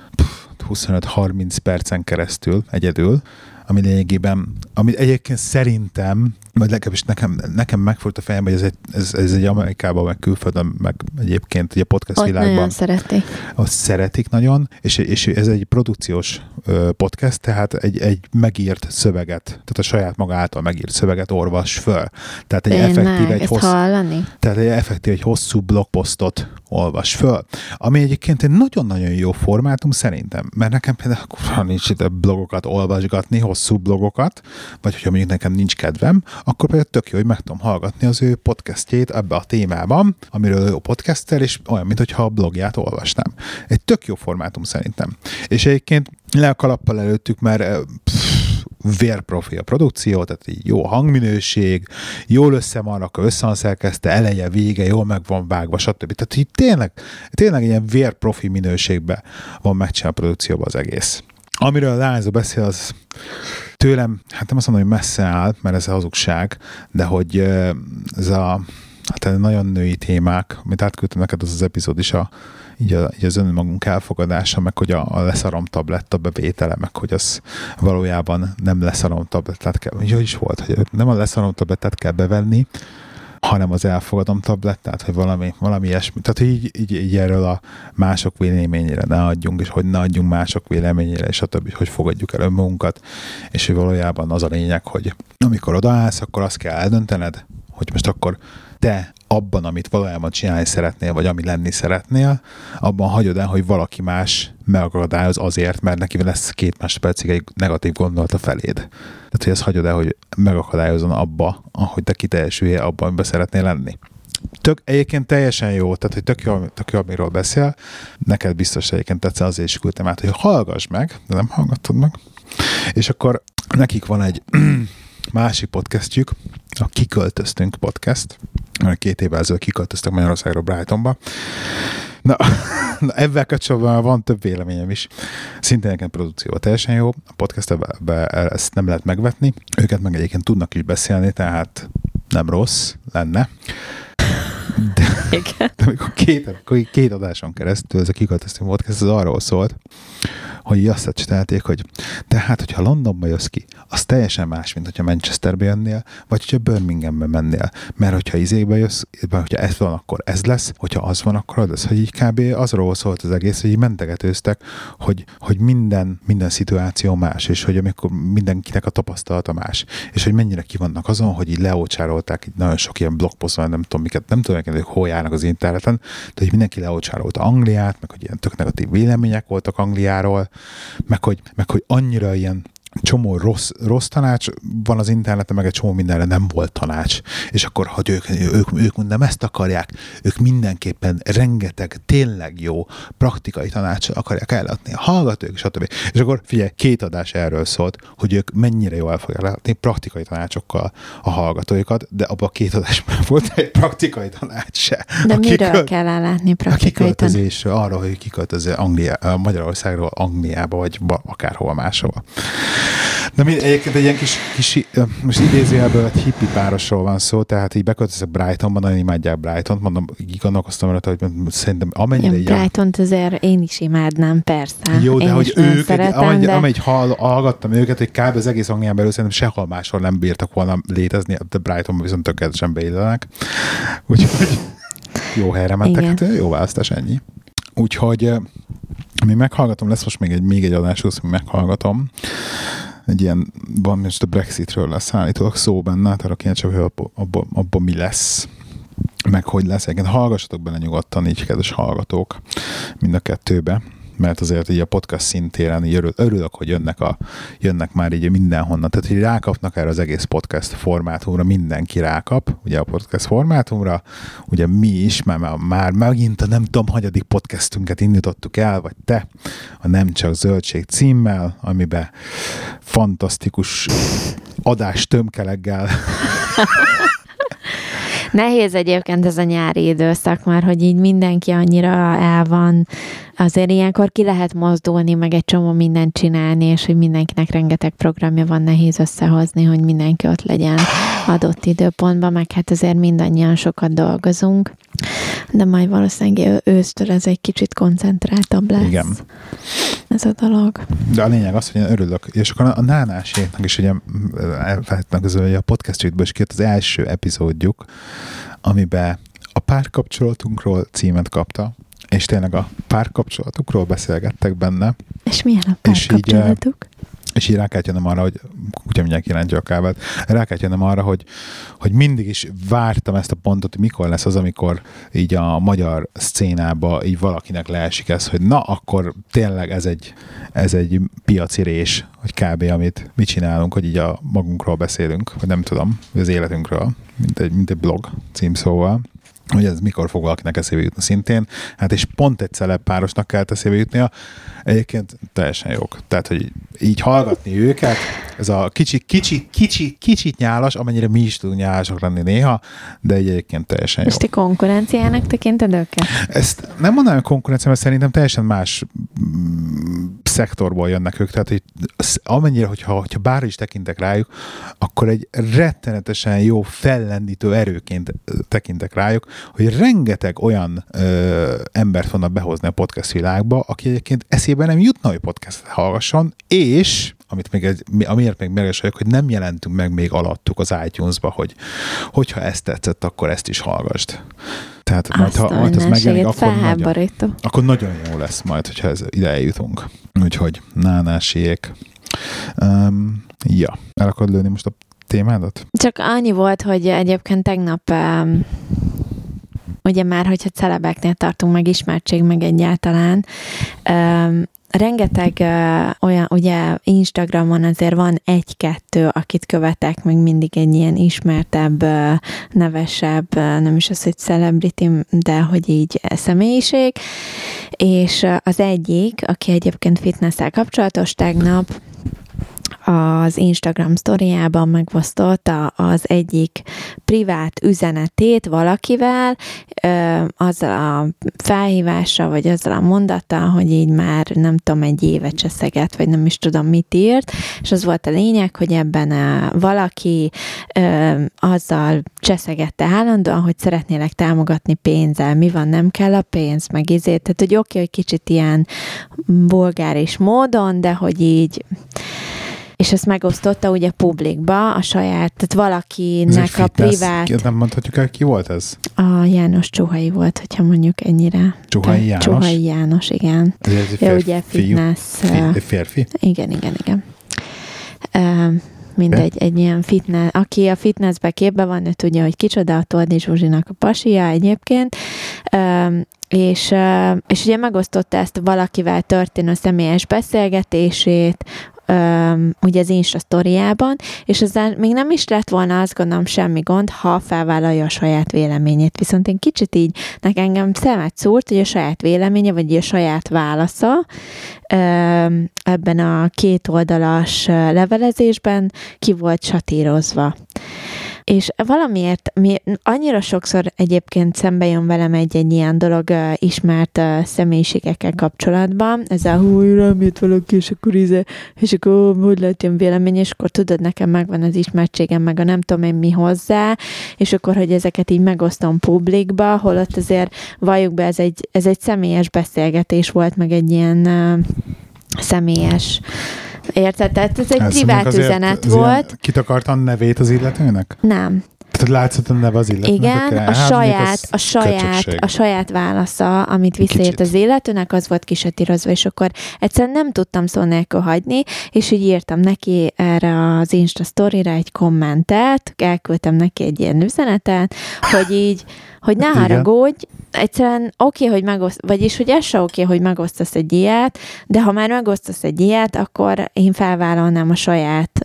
[0.69, 3.23] 25-30 percen keresztül egyedül,
[3.71, 8.75] ami lényegében, ami egyébként szerintem, vagy legalábbis nekem, nekem megfordult a fejembe, hogy ez egy,
[8.93, 12.53] ez, ez egy Amerikában, meg külföldön, meg egyébként ugye a podcast Ott világban.
[12.53, 13.23] nagyon szeretik.
[13.55, 16.41] Azt szeretik nagyon, és, és ez egy produkciós
[16.97, 22.05] podcast, tehát egy, egy megírt szöveget, tehát a saját maga által megírt szöveget olvas föl.
[22.47, 24.25] Tehát egy Tényleg, effektív, egy hosszú, hallani?
[24.39, 27.45] tehát egy effektív, egy hosszú blogposztot olvas föl.
[27.77, 33.60] Ami egyébként egy nagyon-nagyon jó formátum szerintem, mert nekem például nincs itt blogokat olvasgatni, hosszú
[33.69, 34.41] blogokat,
[34.81, 38.23] vagy hogyha mondjuk nekem nincs kedvem, akkor például tök jó, hogy meg tudom hallgatni az
[38.23, 43.35] ő podcastjét ebbe a témában, amiről ő podcastel, és olyan, mintha a blogját olvasnám.
[43.69, 45.17] Egy tök jó formátum szerintem.
[45.49, 48.31] És egyébként le a kalappal előttük, mert eh, pff,
[48.99, 51.87] vérprofi a produkció, tehát így jó hangminőség,
[52.27, 56.13] jól össze van rakva, össze van szerkezte, eleje, vége, jól meg van vágva, stb.
[56.13, 56.93] Tehát így tényleg,
[57.31, 59.23] tényleg ilyen vérprofi minőségben
[59.63, 61.23] van megcsinálva a produkcióban az egész.
[61.63, 62.95] Amiről a lányzó beszél, az
[63.77, 66.59] tőlem, hát nem azt mondom, hogy messze áll, mert ez a hazugság,
[66.91, 67.39] de hogy
[68.17, 68.61] ez a
[69.05, 72.31] hát nagyon női témák, amit átküldtem neked az az epizód is, a,
[72.77, 77.13] így, a, így az önmagunk elfogadása, meg hogy a, a leszarom tabletta bevétele, meg hogy
[77.13, 77.41] az
[77.81, 82.67] valójában nem leszarom tablettát kell, hogy is volt, hogy nem a leszarom tablettát kell bevenni,
[83.41, 86.21] hanem az elfogadom tablettát, hogy valami, valami ilyesmi.
[86.21, 87.61] Tehát, hogy így, így, így erről a
[87.95, 92.33] mások véleményére ne adjunk, és hogy ne adjunk mások véleményére, és a többi, hogy fogadjuk
[92.33, 93.01] el önmagunkat,
[93.51, 98.07] és hogy valójában az a lényeg, hogy amikor odaállsz, akkor azt kell eldöntened, hogy most
[98.07, 98.39] akkor
[98.81, 102.41] te abban, amit valójában csinálni szeretnél, vagy ami lenni szeretnél,
[102.79, 107.93] abban hagyod el, hogy valaki más megakadályoz azért, mert neki lesz két másodpercig egy negatív
[107.93, 108.75] gondolata feléd.
[108.75, 113.99] Tehát, hogy ezt hagyod el, hogy megakadályozon abba, ahogy te kiteljesüljél abban, amiben szeretnél lenni.
[114.61, 117.75] Tök, egyébként teljesen jó, tehát hogy tök jó, tök jó, amiről beszél.
[118.19, 122.15] Neked biztos egyébként tetszett, azért is küldtem át, hogy hallgass meg, de nem hallgattad meg.
[122.93, 123.43] És akkor
[123.77, 124.43] nekik van egy
[125.33, 126.31] másik podcastjük,
[126.79, 128.39] a Kiköltöztünk podcast,
[128.99, 131.17] két évvel ezelőtt kiköltöztek Magyarországról Brightonba.
[132.23, 132.37] Na,
[133.01, 135.09] na ebben kapcsolatban van több véleményem is.
[135.61, 137.77] Szintén nekem produkció teljesen jó, a podcast
[138.27, 141.91] ezt nem lehet megvetni, őket meg egyébként tudnak is beszélni, tehát
[142.29, 143.49] nem rossz lenne.
[144.95, 145.39] De,
[145.77, 149.75] de amikor két, két adáson keresztül ez a kiköltöztünk podcast, ez arról szólt,
[150.63, 151.85] hogy azt csinálték, hogy
[152.29, 157.27] tehát, hogyha Londonba jössz ki, az teljesen más, mint hogyha Manchesterbe jönnél, vagy hogyha Birminghambe
[157.27, 157.71] mennél.
[157.97, 161.59] Mert hogyha izébe jössz, vagy hogyha ez van, akkor ez lesz, hogyha az van, akkor
[161.59, 162.41] az lesz, hogy így kb.
[162.55, 164.63] azról szólt az egész, hogy így mentegetőztek,
[164.99, 170.33] hogy, hogy minden, minden szituáció más, és hogy amikor mindenkinek a tapasztalata más, és hogy
[170.33, 174.29] mennyire ki vannak azon, hogy így leócsárolták így nagyon sok ilyen blogposzton, nem tudom miket,
[174.29, 176.01] nem tudom, hogy hol járnak az interneten,
[176.35, 180.49] de hogy mindenki leócsárolta Angliát, meg hogy ilyen tök negatív vélemények voltak Angliáról,
[181.07, 182.65] meg hogy, meg hogy annyira ilyen
[183.03, 184.47] csomó rossz, rossz tanács
[184.85, 187.21] van az interneten, meg egy csomó mindenre nem volt tanács.
[187.51, 189.91] És akkor, hogy ők, ők, ők nem ezt akarják,
[190.23, 192.87] ők mindenképpen rengeteg, tényleg jó
[193.19, 195.93] praktikai tanácsot akarják ellatni a hallgatók, stb.
[196.13, 200.23] És akkor figyelj, két adás erről szólt, hogy ők mennyire jól el fogják látni praktikai
[200.23, 205.07] tanácsokkal a hallgatóikat, de abban a két adásban volt egy praktikai tanács se.
[205.27, 207.65] De a miről kikölt, kell ellátni praktikai tanács?
[207.65, 212.23] arra, hogy kiköltöző Anglia, Magyarországról Angliába, vagy akárhol máshova.
[213.35, 214.87] De mi, egyébként egy ilyen kis, kis
[215.23, 220.05] most idézőjelből egy hippi párosról van szó, tehát így beköltözök Brightonban, nagyon imádják Brighton-t, mondom,
[220.19, 222.37] így gondolkoztam rá, hogy szerintem amennyire...
[222.37, 224.77] Ja, Brighton-t azért én is imádnám, persze.
[225.03, 226.53] Jó, de én hogy ők, szeretem, amennyi, de...
[226.53, 228.37] amennyi hall, hallgattam őket, hogy kb.
[228.37, 232.73] az egész Anglián belül szerintem sehol máshol nem bírtak volna létezni, de Brightonban viszont tökéletesen
[232.73, 233.27] beillenek.
[234.07, 234.59] Úgyhogy
[235.41, 236.17] jó helyre mentek, Igen.
[236.19, 237.21] hát jó választás, ennyi.
[237.75, 238.33] Úgyhogy
[239.27, 242.11] mi meghallgatom, lesz most még egy, még egy adás, ami meghallgatom.
[243.07, 243.53] Egy ilyen,
[243.83, 247.79] van most a Brexitről lesz állítólag szó benne, tehát arra kíváncsi, hogy abban abba, abba
[247.79, 248.49] mi lesz
[249.31, 249.87] meg hogy lesz.
[249.87, 252.41] Egyébként hallgassatok bele nyugodtan, így kedves hallgatók,
[252.99, 253.83] mind a kettőbe
[254.21, 257.19] mert azért így a podcast szintéren így örül, örülök, hogy jönnek, a,
[257.59, 258.91] jönnek már így mindenhonnan.
[258.91, 264.03] Tehát, hogy rákapnak erre az egész podcast formátumra, mindenki rákap, ugye a podcast formátumra,
[264.47, 269.27] ugye mi is, már, már megint a nem tudom, hagyadik podcastünket indítottuk el, vagy te,
[269.81, 272.11] a Nem Csak Zöldség címmel, amiben
[272.81, 273.87] fantasztikus
[274.63, 275.89] adás tömkeleggel
[278.33, 282.87] Nehéz egyébként ez a nyári időszak, mert hogy így mindenki annyira el van,
[283.37, 288.47] azért ilyenkor ki lehet mozdulni, meg egy csomó mindent csinálni, és hogy mindenkinek rengeteg programja
[288.47, 290.79] van, nehéz összehozni, hogy mindenki ott legyen
[291.27, 294.73] adott időpontban, meg hát azért mindannyian sokat dolgozunk,
[295.53, 298.87] de majd valószínűleg ősztől ez egy kicsit koncentráltabb lesz.
[298.87, 299.07] Igen.
[300.09, 300.81] Ez a dolog.
[301.15, 303.93] De a lényeg az, hogy én örülök, és akkor a Nánáséknak is ugye
[304.43, 307.85] elfelejtettem közül, hogy a podcastjükből is kijött az első epizódjuk,
[308.61, 309.19] amiben
[309.53, 311.73] a párkapcsolatunkról címet kapta,
[312.09, 314.95] és tényleg a párkapcsolatukról beszélgettek benne.
[315.25, 316.77] És milyen a párkapcsolatuk?
[316.81, 318.41] És így rá kellett jönnöm arra, hogy
[318.87, 321.25] ugye mindjárt kirántja a kávát, rá kellett jönnöm arra, hogy,
[321.79, 326.09] hogy mindig is vártam ezt a pontot, hogy mikor lesz az, amikor így a magyar
[326.13, 330.15] szcénába így valakinek leesik ez, hogy na, akkor tényleg ez egy,
[330.53, 332.63] ez egy piaci rés, hogy kb.
[332.63, 337.53] amit mi csinálunk, hogy így a magunkról beszélünk, vagy nem tudom, az életünkről, mint egy,
[337.53, 339.01] mint egy blog címszóval
[339.51, 341.47] hogy ez mikor fog valakinek eszébe jutni szintén.
[341.77, 344.11] Hát és pont egy celeb párosnak kell eszébe jutnia.
[344.65, 345.99] Egyébként teljesen jók.
[346.09, 347.97] Tehát, hogy így hallgatni őket,
[348.39, 352.61] ez a kicsi, kicsi, kicsi, kicsit nyálas, amennyire mi is tudunk nyálasak lenni néha,
[353.01, 354.11] de egy egyébként teljesen jó.
[354.11, 356.07] És ti konkurenciának tekinted őket?
[356.29, 358.85] Ezt nem mondanám, konkurencia, mert szerintem teljesen más
[359.21, 360.00] mm,
[360.41, 361.63] szektorból jönnek ők, tehát hogy
[362.23, 364.27] amennyire, hogyha, hogyha bár is tekintek rájuk,
[364.79, 368.13] akkor egy rettenetesen jó fellendítő erőként
[368.49, 374.67] tekintek rájuk, hogy rengeteg olyan ö, embert vannak behozni a podcast világba, aki egyébként eszébe
[374.67, 379.31] nem jutna, hogy podcastet hallgasson, és amit még egy, amiért még mérges vagyok, hogy nem
[379.31, 381.55] jelentünk meg még alattuk az iTunes-ba, hogy
[382.13, 384.21] hogyha ezt tetszett, akkor ezt is hallgassd.
[384.83, 387.05] Tehát Azt majd, ha majd ez megjelenik, akkor nagyon,
[387.41, 389.85] akkor nagyon jó lesz majd, hogyha ez ide eljutunk.
[390.23, 391.73] Úgyhogy nánásiék.
[392.63, 394.73] Um, ja, el akarod lőni most a
[395.07, 395.67] témádat?
[395.71, 398.45] Csak annyi volt, hogy egyébként tegnap um,
[399.83, 403.25] ugye már, hogyha celebeknél tartunk meg ismertség, meg egyáltalán,
[403.91, 410.97] um, rengeteg uh, olyan, ugye Instagramon azért van egy-kettő, akit követek, meg mindig egy ilyen
[410.97, 412.13] ismertebb, uh,
[412.51, 416.93] nevesebb, uh, nem is az, hogy celebrity, de hogy így személyiség,
[417.71, 421.81] és uh, az egyik, aki egyébként fitness kapcsolatos, tegnap
[422.91, 426.63] az Instagram sztoriában megosztott az egyik
[427.05, 429.37] privát üzenetét valakivel,
[430.37, 431.09] azzal a
[431.43, 436.27] felhívással, vagy azzal a mondattal, hogy így már nem tudom, egy éve cseszeget, vagy nem
[436.27, 439.13] is tudom mit írt, és az volt a lényeg, hogy ebben
[439.59, 440.31] valaki
[441.37, 447.23] azzal cseszegette állandóan, hogy szeretnélek támogatni pénzzel, mi van, nem kell a pénz, meg izét,
[447.23, 448.67] tehát hogy oké, okay, hogy kicsit ilyen
[449.27, 451.65] vulgáris módon, de hogy így
[452.81, 457.43] és ezt megosztotta ugye publikba, a saját, tehát valakinek a privát...
[457.43, 458.79] Nem mondhatjuk el, ki volt ez?
[458.95, 461.57] A János Csuhai volt, hogyha mondjuk ennyire.
[461.69, 462.25] Csuhai János?
[462.25, 463.55] Csuhai János, igen.
[463.61, 465.01] Ez egy férfi, ő ugye fitness...
[465.01, 466.07] Fiú, férfi?
[466.21, 467.05] Igen, igen, igen.
[468.15, 468.55] Uh,
[468.95, 473.19] mindegy, egy ilyen fitness, aki a fitnessbe képbe van, ő tudja, hogy kicsoda a Toldi
[473.19, 474.97] Zsuzsinak a pasia egyébként,
[476.29, 476.75] és,
[477.27, 481.45] és ugye megosztotta ezt valakivel történő személyes beszélgetését,
[482.63, 486.91] ugye az Insta sztoriában, és ezzel még nem is lett volna azt gondolom semmi gond,
[486.91, 488.99] ha felvállalja a saját véleményét.
[488.99, 493.29] Viszont én kicsit így, nekem engem szemet szúrt, hogy a saját véleménye, vagy a saját
[493.29, 494.07] válasza
[495.63, 500.35] ebben a két oldalas levelezésben ki volt satírozva
[501.31, 507.25] és valamiért mi, annyira sokszor egyébként szembe jön velem egy-egy ilyen dolog uh, ismert uh,
[507.25, 511.25] személyiségekkel kapcsolatban, ez a hú, rám jött valaki, és akkor íze,
[511.61, 515.45] és akkor hogy lehet ilyen vélemény, és akkor tudod, nekem megvan az ismertségem, meg a
[515.45, 516.77] nem tudom én mi hozzá,
[517.17, 521.81] és akkor, hogy ezeket így megosztom publikba, holott azért valljuk be, ez egy, ez egy
[521.81, 524.39] személyes beszélgetés volt, meg egy ilyen uh,
[525.21, 526.01] személyes
[526.73, 527.13] Érted?
[527.13, 529.17] Tehát ez egy privát üzenet volt.
[529.21, 530.97] Kitakartan nevét az illetőnek?
[531.01, 531.45] Nem.
[531.71, 532.99] Tehát látszott a neve az illetőnek?
[532.99, 538.25] Igen, a, hát, saját, a, saját, a saját válasza, amit visszaért az illetőnek, az volt
[538.25, 543.73] kisatírozva, és akkor egyszerűen nem tudtam szó nélkül hagyni, és így írtam neki erre az
[543.73, 548.65] Insta story egy kommentet, elküldtem neki egy ilyen üzenetet, hogy így,
[549.01, 553.05] hogy ne haragudj, egyszerűen oké, okay, hogy megoszt, vagyis, hogy ez se oké, okay, hogy
[553.07, 558.20] megosztasz egy ilyet, de ha már megosztasz egy ilyet, akkor én felvállalnám a saját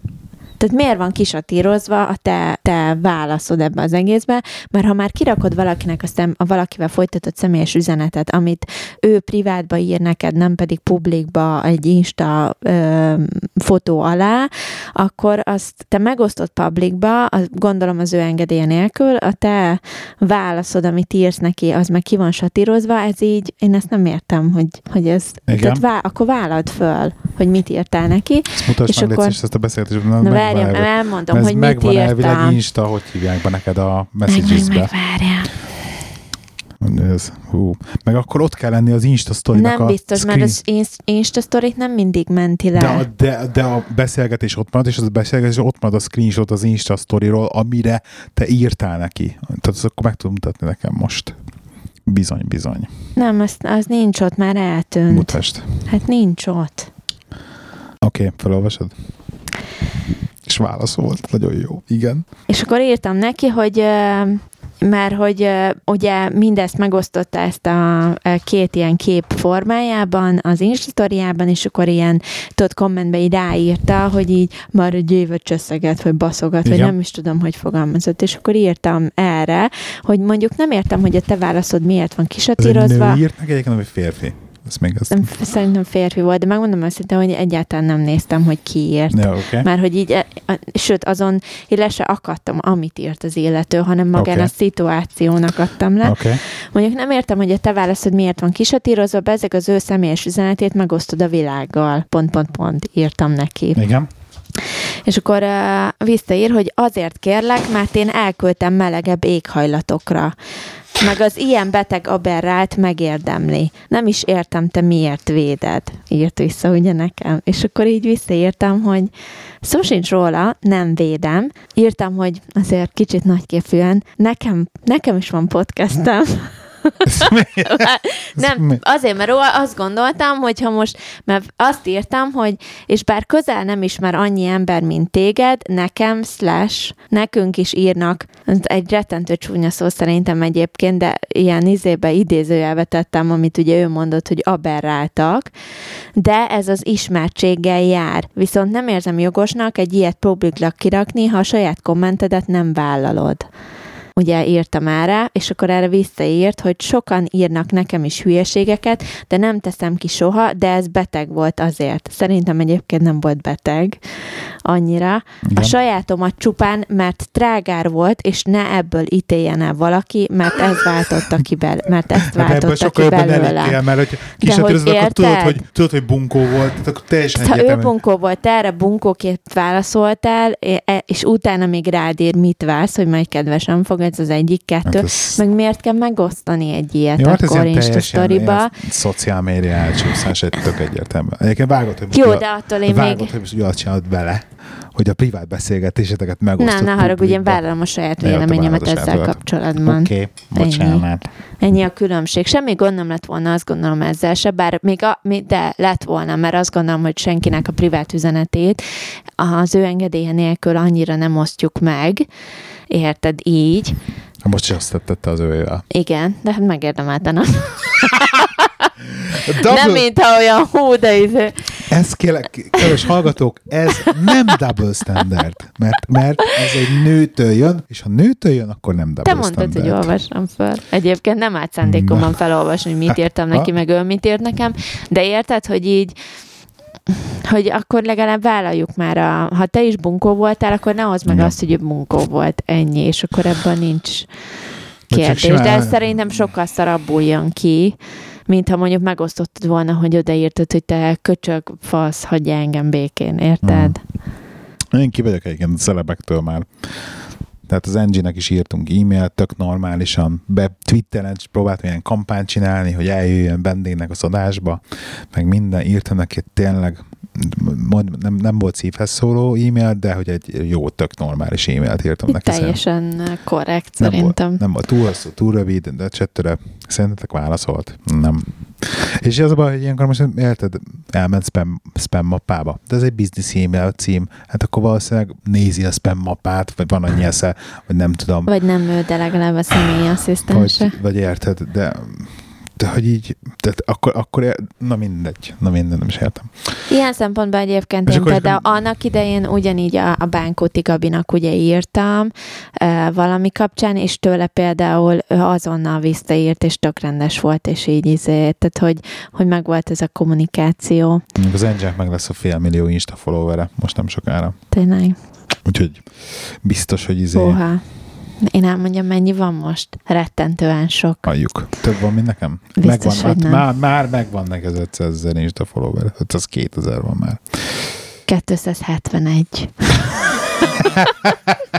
[0.65, 4.43] tehát miért van kisatírozva a te, te válaszod ebbe az egészbe?
[4.71, 8.65] Mert ha már kirakod valakinek a, szem, a valakivel folytatott személyes üzenetet, amit
[8.99, 13.13] ő privátba ír neked, nem pedig publikba egy Insta ö,
[13.55, 14.49] fotó alá,
[14.93, 19.81] akkor azt te megosztott publikba, gondolom az ő engedélye nélkül, a te
[20.17, 24.51] válaszod, amit írsz neki, az meg ki van satírozva, ez így, én ezt nem értem,
[24.51, 25.59] hogy, hogy ez, Igen.
[25.59, 28.41] tehát vá, akkor vállald föl, hogy mit írtál neki.
[28.53, 30.03] Ezt mutasd és meg akkor, ezt a beszélgetést.
[30.63, 31.97] Várjam, elmondom, hogy mit írtam.
[31.97, 34.75] elvileg Insta, hogy hívják be neked a messages-be.
[34.75, 35.53] Meg.
[37.11, 37.75] Ez, hú.
[38.03, 40.37] Meg akkor ott kell lenni az Insta story Nem biztos, screen...
[40.37, 42.79] mert az Insta story nem mindig menti le.
[42.79, 45.99] De a, de, de a beszélgetés ott marad, és az a beszélgetés ott marad a
[45.99, 48.01] screenshot az Insta storyról, amire
[48.33, 49.25] te írtál neki.
[49.25, 51.35] Tehát azt akkor meg tudom mutatni nekem most.
[52.03, 52.87] Bizony, bizony.
[53.13, 55.15] Nem, az, az nincs ott, már eltűnt.
[55.15, 55.63] Mutasd.
[55.85, 56.91] Hát nincs ott.
[57.99, 58.91] Oké, okay, felolvasod?
[60.45, 61.83] És válaszolt, nagyon jó.
[61.87, 62.25] Igen.
[62.45, 63.83] És akkor írtam neki, hogy
[64.79, 65.49] mert hogy
[65.85, 72.21] ugye mindezt megosztotta ezt a két ilyen kép formájában az Instatoriában, és akkor ilyen,
[72.55, 76.77] tudod, kommentbe így ráírta, hogy így már egy évet cseszeget, vagy baszogat, Igen.
[76.77, 79.69] vagy nem is tudom, hogy fogalmazott, és akkor írtam erre,
[80.01, 83.05] hogy mondjuk nem értem, hogy a te válaszod miért van kisatírozva.
[83.05, 84.33] Ez egy nő írt meg egyébként, vagy férfi?
[84.67, 85.11] Ez még az...
[85.41, 89.17] Szerintem férfi volt, de megmondom őszintén, hogy egyáltalán nem néztem, hogy ki írt.
[89.17, 89.61] Ja, okay.
[89.63, 90.25] Már hogy így, e,
[90.73, 94.45] sőt, azon én le se akadtam, amit írt az illető, hanem magán okay.
[94.45, 96.09] a szituációnak adtam le.
[96.09, 96.33] Okay.
[96.71, 100.25] Mondjuk nem értem, hogy a te válaszod miért van kisatírozva, be ezek az ő személyes
[100.25, 102.05] üzenetét megosztod a világgal.
[102.09, 103.73] Pont, pont, pont írtam neki.
[103.77, 104.07] Igen.
[105.03, 110.33] És akkor uh, visszaír, hogy azért kérlek, mert én elküldtem melegebb éghajlatokra
[111.05, 113.71] meg az ilyen beteg aberrált megérdemli.
[113.87, 117.41] Nem is értem, te miért véded, írt vissza ugye nekem.
[117.43, 119.03] És akkor így visszaírtam, hogy
[119.61, 121.51] szó sincs róla, nem védem.
[121.73, 126.23] Írtam, hogy azért kicsit nagyképűen, nekem, nekem is van podcastem.
[128.33, 133.63] nem, azért, mert azt gondoltam, hogy ha most, mert azt írtam, hogy és bár közel
[133.63, 138.25] nem ismer annyi ember, mint téged, nekem, slash, nekünk is írnak,
[138.61, 144.27] egy rettentő csúnya szó szerintem egyébként, de ilyen izébe idézőjelbe tettem, amit ugye ő mondott,
[144.27, 145.51] hogy aberráltak,
[146.13, 148.27] de ez az ismertséggel jár.
[148.33, 153.37] Viszont nem érzem jogosnak egy ilyet publiklag kirakni, ha a saját kommentedet nem vállalod
[154.19, 159.59] ugye írtam erre, és akkor erre visszaírt, hogy sokan írnak nekem is hülyeségeket, de nem
[159.59, 162.09] teszem ki soha, de ez beteg volt azért.
[162.11, 163.97] Szerintem egyébként nem volt beteg
[164.57, 165.23] annyira.
[165.49, 165.63] Igen.
[165.63, 171.37] A sajátomat csupán, mert trágár volt, és ne ebből ítéljen el valaki, mert ez váltotta
[171.41, 173.59] ki bel, mert ezt Hát váltotta sokkal ki belőle.
[173.59, 177.63] elittél, mert hogy hogy kísérletezed, akkor tudod, hogy, tudod, hogy bunkó volt, akkor teljesen Ha
[177.63, 180.51] ő bunkó volt, erre bunkóként válaszoltál,
[180.85, 184.97] e- és utána még rád ír, mit vársz, hogy majd kedvesen fogadsz az egyik, kettő.
[184.97, 189.41] Hát ez- Meg miért kell megosztani egy ilyet Jó, hát ez ilyen teljesen ilyen szociál
[189.41, 191.29] média elcsúszás, egy tök egyértelmű.
[191.39, 193.49] Egyébként vágod, hogy Jó, de attól én vágod, még...
[193.49, 194.43] hogy azt csinálod vele,
[194.91, 196.83] hogy a privát beszélgetéseteket megosztod.
[196.83, 199.99] Nem, ne haragudj, én vállalom a saját véleményemet ezzel kapcsolatban.
[199.99, 201.29] Oké, okay, bocsánat.
[201.59, 202.45] Ennyi a különbség.
[202.47, 206.35] Semmi gond nem lett volna, azt gondolom ezzel se, bár még a, de lett volna,
[206.35, 208.81] mert azt gondolom, hogy senkinek a privát üzenetét
[209.35, 212.27] az ő engedélye nélkül annyira nem osztjuk meg,
[212.87, 213.93] érted így.
[214.43, 215.85] Most is azt tette az őjével.
[215.87, 217.45] Igen, de hát megérdemelte, nem?
[219.61, 221.51] Double, Nem, mintha olyan hú, de izé.
[221.89, 223.91] Ez kérlek, kedves hallgatók, ez
[224.25, 229.13] nem double standard, mert, mert ez egy nőtől jön, és ha nőtől jön, akkor nem
[229.13, 229.95] double Te mondtad, standard.
[229.95, 230.75] hogy olvassam fel.
[230.89, 234.73] Egyébként nem állt szándékomban felolvasni, hogy mit írtam neki, meg ő mit írt nekem,
[235.09, 236.13] de érted, hogy így
[237.49, 241.35] hogy akkor legalább vállaljuk már, a, ha te is bunkó voltál, akkor ne hozd meg
[241.35, 241.47] Igen.
[241.47, 244.21] azt, hogy ő bunkó volt, ennyi, és akkor ebben nincs
[245.07, 245.39] kérdés.
[245.39, 247.95] simán- De ez szerintem sokkal szarabbul jön ki,
[248.45, 254.01] mint ha mondjuk megosztottad volna, hogy odaírtad, hogy te köcsög, fasz, hagyja engem békén, érted?
[254.91, 256.65] Én kivegyek egyébként a celebektől már.
[257.67, 262.91] Tehát az NG-nek is írtunk e-mailt, tök normálisan, be Twitteren is próbáltam ilyen kampányt csinálni,
[262.91, 264.81] hogy eljöjjön vendégnek az adásba,
[265.35, 267.03] meg minden, írtam neki tényleg,
[267.89, 272.29] mond, nem, nem volt szívhez szóló e-mail, de hogy egy jó, tök normális e-mailt írtam
[272.31, 272.51] neki.
[272.51, 274.47] teljesen korrekt nem szerintem.
[274.47, 276.57] Volt, nem volt túl hosszú, túl rövid, de csettőre
[276.87, 277.99] szerintetek válaszolt?
[278.19, 278.43] Nem.
[279.19, 280.73] És az a baj, hogy ilyenkor most érted,
[281.09, 282.79] elment spam, spam mappába.
[282.87, 284.27] De ez egy business e-mail cím.
[284.47, 287.55] Hát akkor valószínűleg nézi a spam mappát, vagy van annyi esze,
[287.87, 288.45] vagy nem tudom.
[288.45, 290.83] Vagy nem ő, de legalább a személyi asszisztense.
[290.83, 291.93] Vagy, vagy érted, de
[292.77, 296.43] de hogy így, tehát akkor, akkor, na mindegy, na mindegy, nem is értem.
[296.89, 302.29] Ilyen szempontból egyébként És én például annak idején ugyanígy a, a Bánkóti Gabinak ugye írtam
[302.71, 308.51] e, valami kapcsán, és tőle például azonnal visszaírt, és tök rendes volt, és így izé,
[308.51, 308.99] tehát hogy,
[309.31, 311.21] hogy megvolt ez a kommunikáció.
[311.53, 314.53] Az angel meg lesz a fél millió Insta followere, most nem sokára.
[314.69, 315.15] Tényleg,
[315.65, 316.01] Úgyhogy
[316.61, 317.81] biztos, hogy izé óha.
[318.51, 319.89] Én elmondjam, mennyi van most?
[320.05, 321.17] Rettentően sok.
[321.21, 321.67] halljuk.
[321.81, 322.59] Több van, mint nekem?
[322.75, 323.51] Biztos, megvan, hogy nem.
[323.51, 326.13] már, már megvan neked az 500 ezer Insta follower.
[326.17, 327.39] 500 2000 van már.
[328.25, 329.47] 271.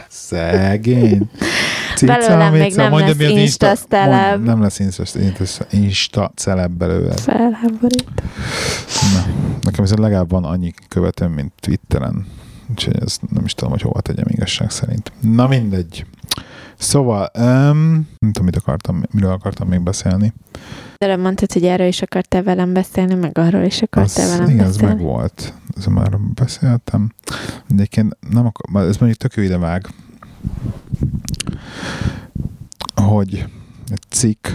[0.09, 1.31] Szegény.
[2.07, 4.31] Belőlem még nem mondja, lesz az Insta celeb.
[4.33, 7.17] Mond, nem lesz Insta, Insta, Insta celeb belőle.
[7.17, 8.23] Felháborít.
[9.15, 9.25] Na,
[9.61, 12.27] nekem viszont legalább van annyi követőm, mint Twitteren.
[12.71, 15.13] Úgyhogy ezt nem is tudom, hogy hova tegyem igazság szerint.
[15.21, 16.07] Na mindegy.
[16.79, 17.45] Szóval, um,
[18.19, 20.33] nem tudom, mit akartam, miről akartam még beszélni.
[20.99, 24.65] De mondtad, hogy erről is akartál velem beszélni, meg arról is akartál Az, velem igen,
[24.65, 24.95] ez beszélni.
[24.95, 25.55] meg volt.
[25.77, 27.13] Ez már beszéltem.
[27.67, 29.87] De egyébként nem akar, ez mondjuk tök jó idevág,
[32.95, 33.45] hogy
[33.89, 34.47] egy cikk,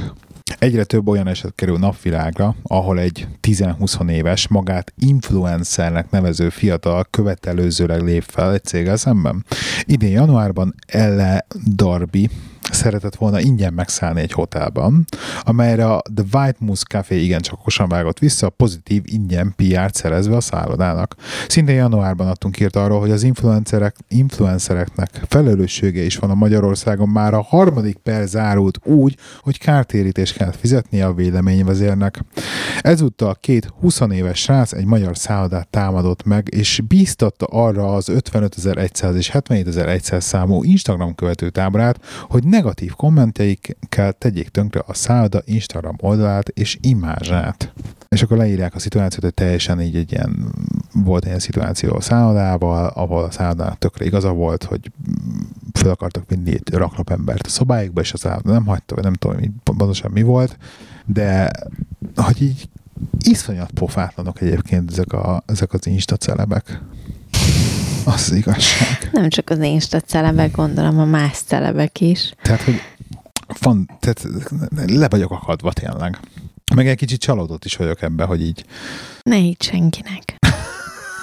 [0.60, 8.02] Egyre több olyan eset kerül napvilágra, ahol egy 10-20 éves, magát influencernek nevező fiatal követelőzőleg
[8.02, 9.46] lép fel egy céggel szemben.
[9.84, 11.46] Idén januárban Elle
[11.76, 12.30] Darby
[12.74, 15.06] szeretett volna ingyen megszállni egy hotelban,
[15.42, 20.42] amelyre a The White Moose Café igencsak okosan vágott vissza, pozitív ingyen PR-t szerezve a
[20.42, 21.16] szállodának.
[21.48, 27.10] Szintén januárban adtunk írt arról, hogy az influencerek, influencereknek felelőssége is van a Magyarországon.
[27.10, 32.24] Már a harmadik per zárult úgy, hogy kártérítést kellett fizetnie a véleményvezérnek.
[32.82, 39.16] Ezúttal két 20 éves srác egy magyar szállodát támadott meg, és bíztatta arra az 55.100
[39.16, 42.00] és 77.100 számú Instagram követő táborát,
[42.30, 47.74] hogy negatív kommenteikkel tegyék tönkre a szálloda Instagram oldalát és imázsát.
[48.10, 50.54] És akkor leírják a szituációt, hogy teljesen így egy ilyen,
[50.94, 54.92] volt ilyen szituáció a szállodával, ahol a szállodának tökre igaza volt, hogy
[55.74, 59.38] fel akartak vinni egy raklapembert a szobájukba, és az szálloda nem hagyta, vagy nem tudom,
[59.38, 60.58] hogy pontosan mi volt,
[61.06, 61.52] de
[62.16, 62.70] hogy így
[63.20, 66.82] iszonyat pofátlanok egyébként ezek, a, ezek az insta celebek.
[68.06, 69.10] Az, az igazság.
[69.12, 72.34] Nem csak az Insta celebek, gondolom a más celebek is.
[72.42, 72.82] Tehát, hogy
[73.60, 74.28] van, tehát
[74.88, 76.18] le vagyok akadva tényleg.
[76.76, 78.66] Meg egy kicsit csalódott is vagyok ebben, hogy így
[79.24, 80.36] Ne hidd senkinek.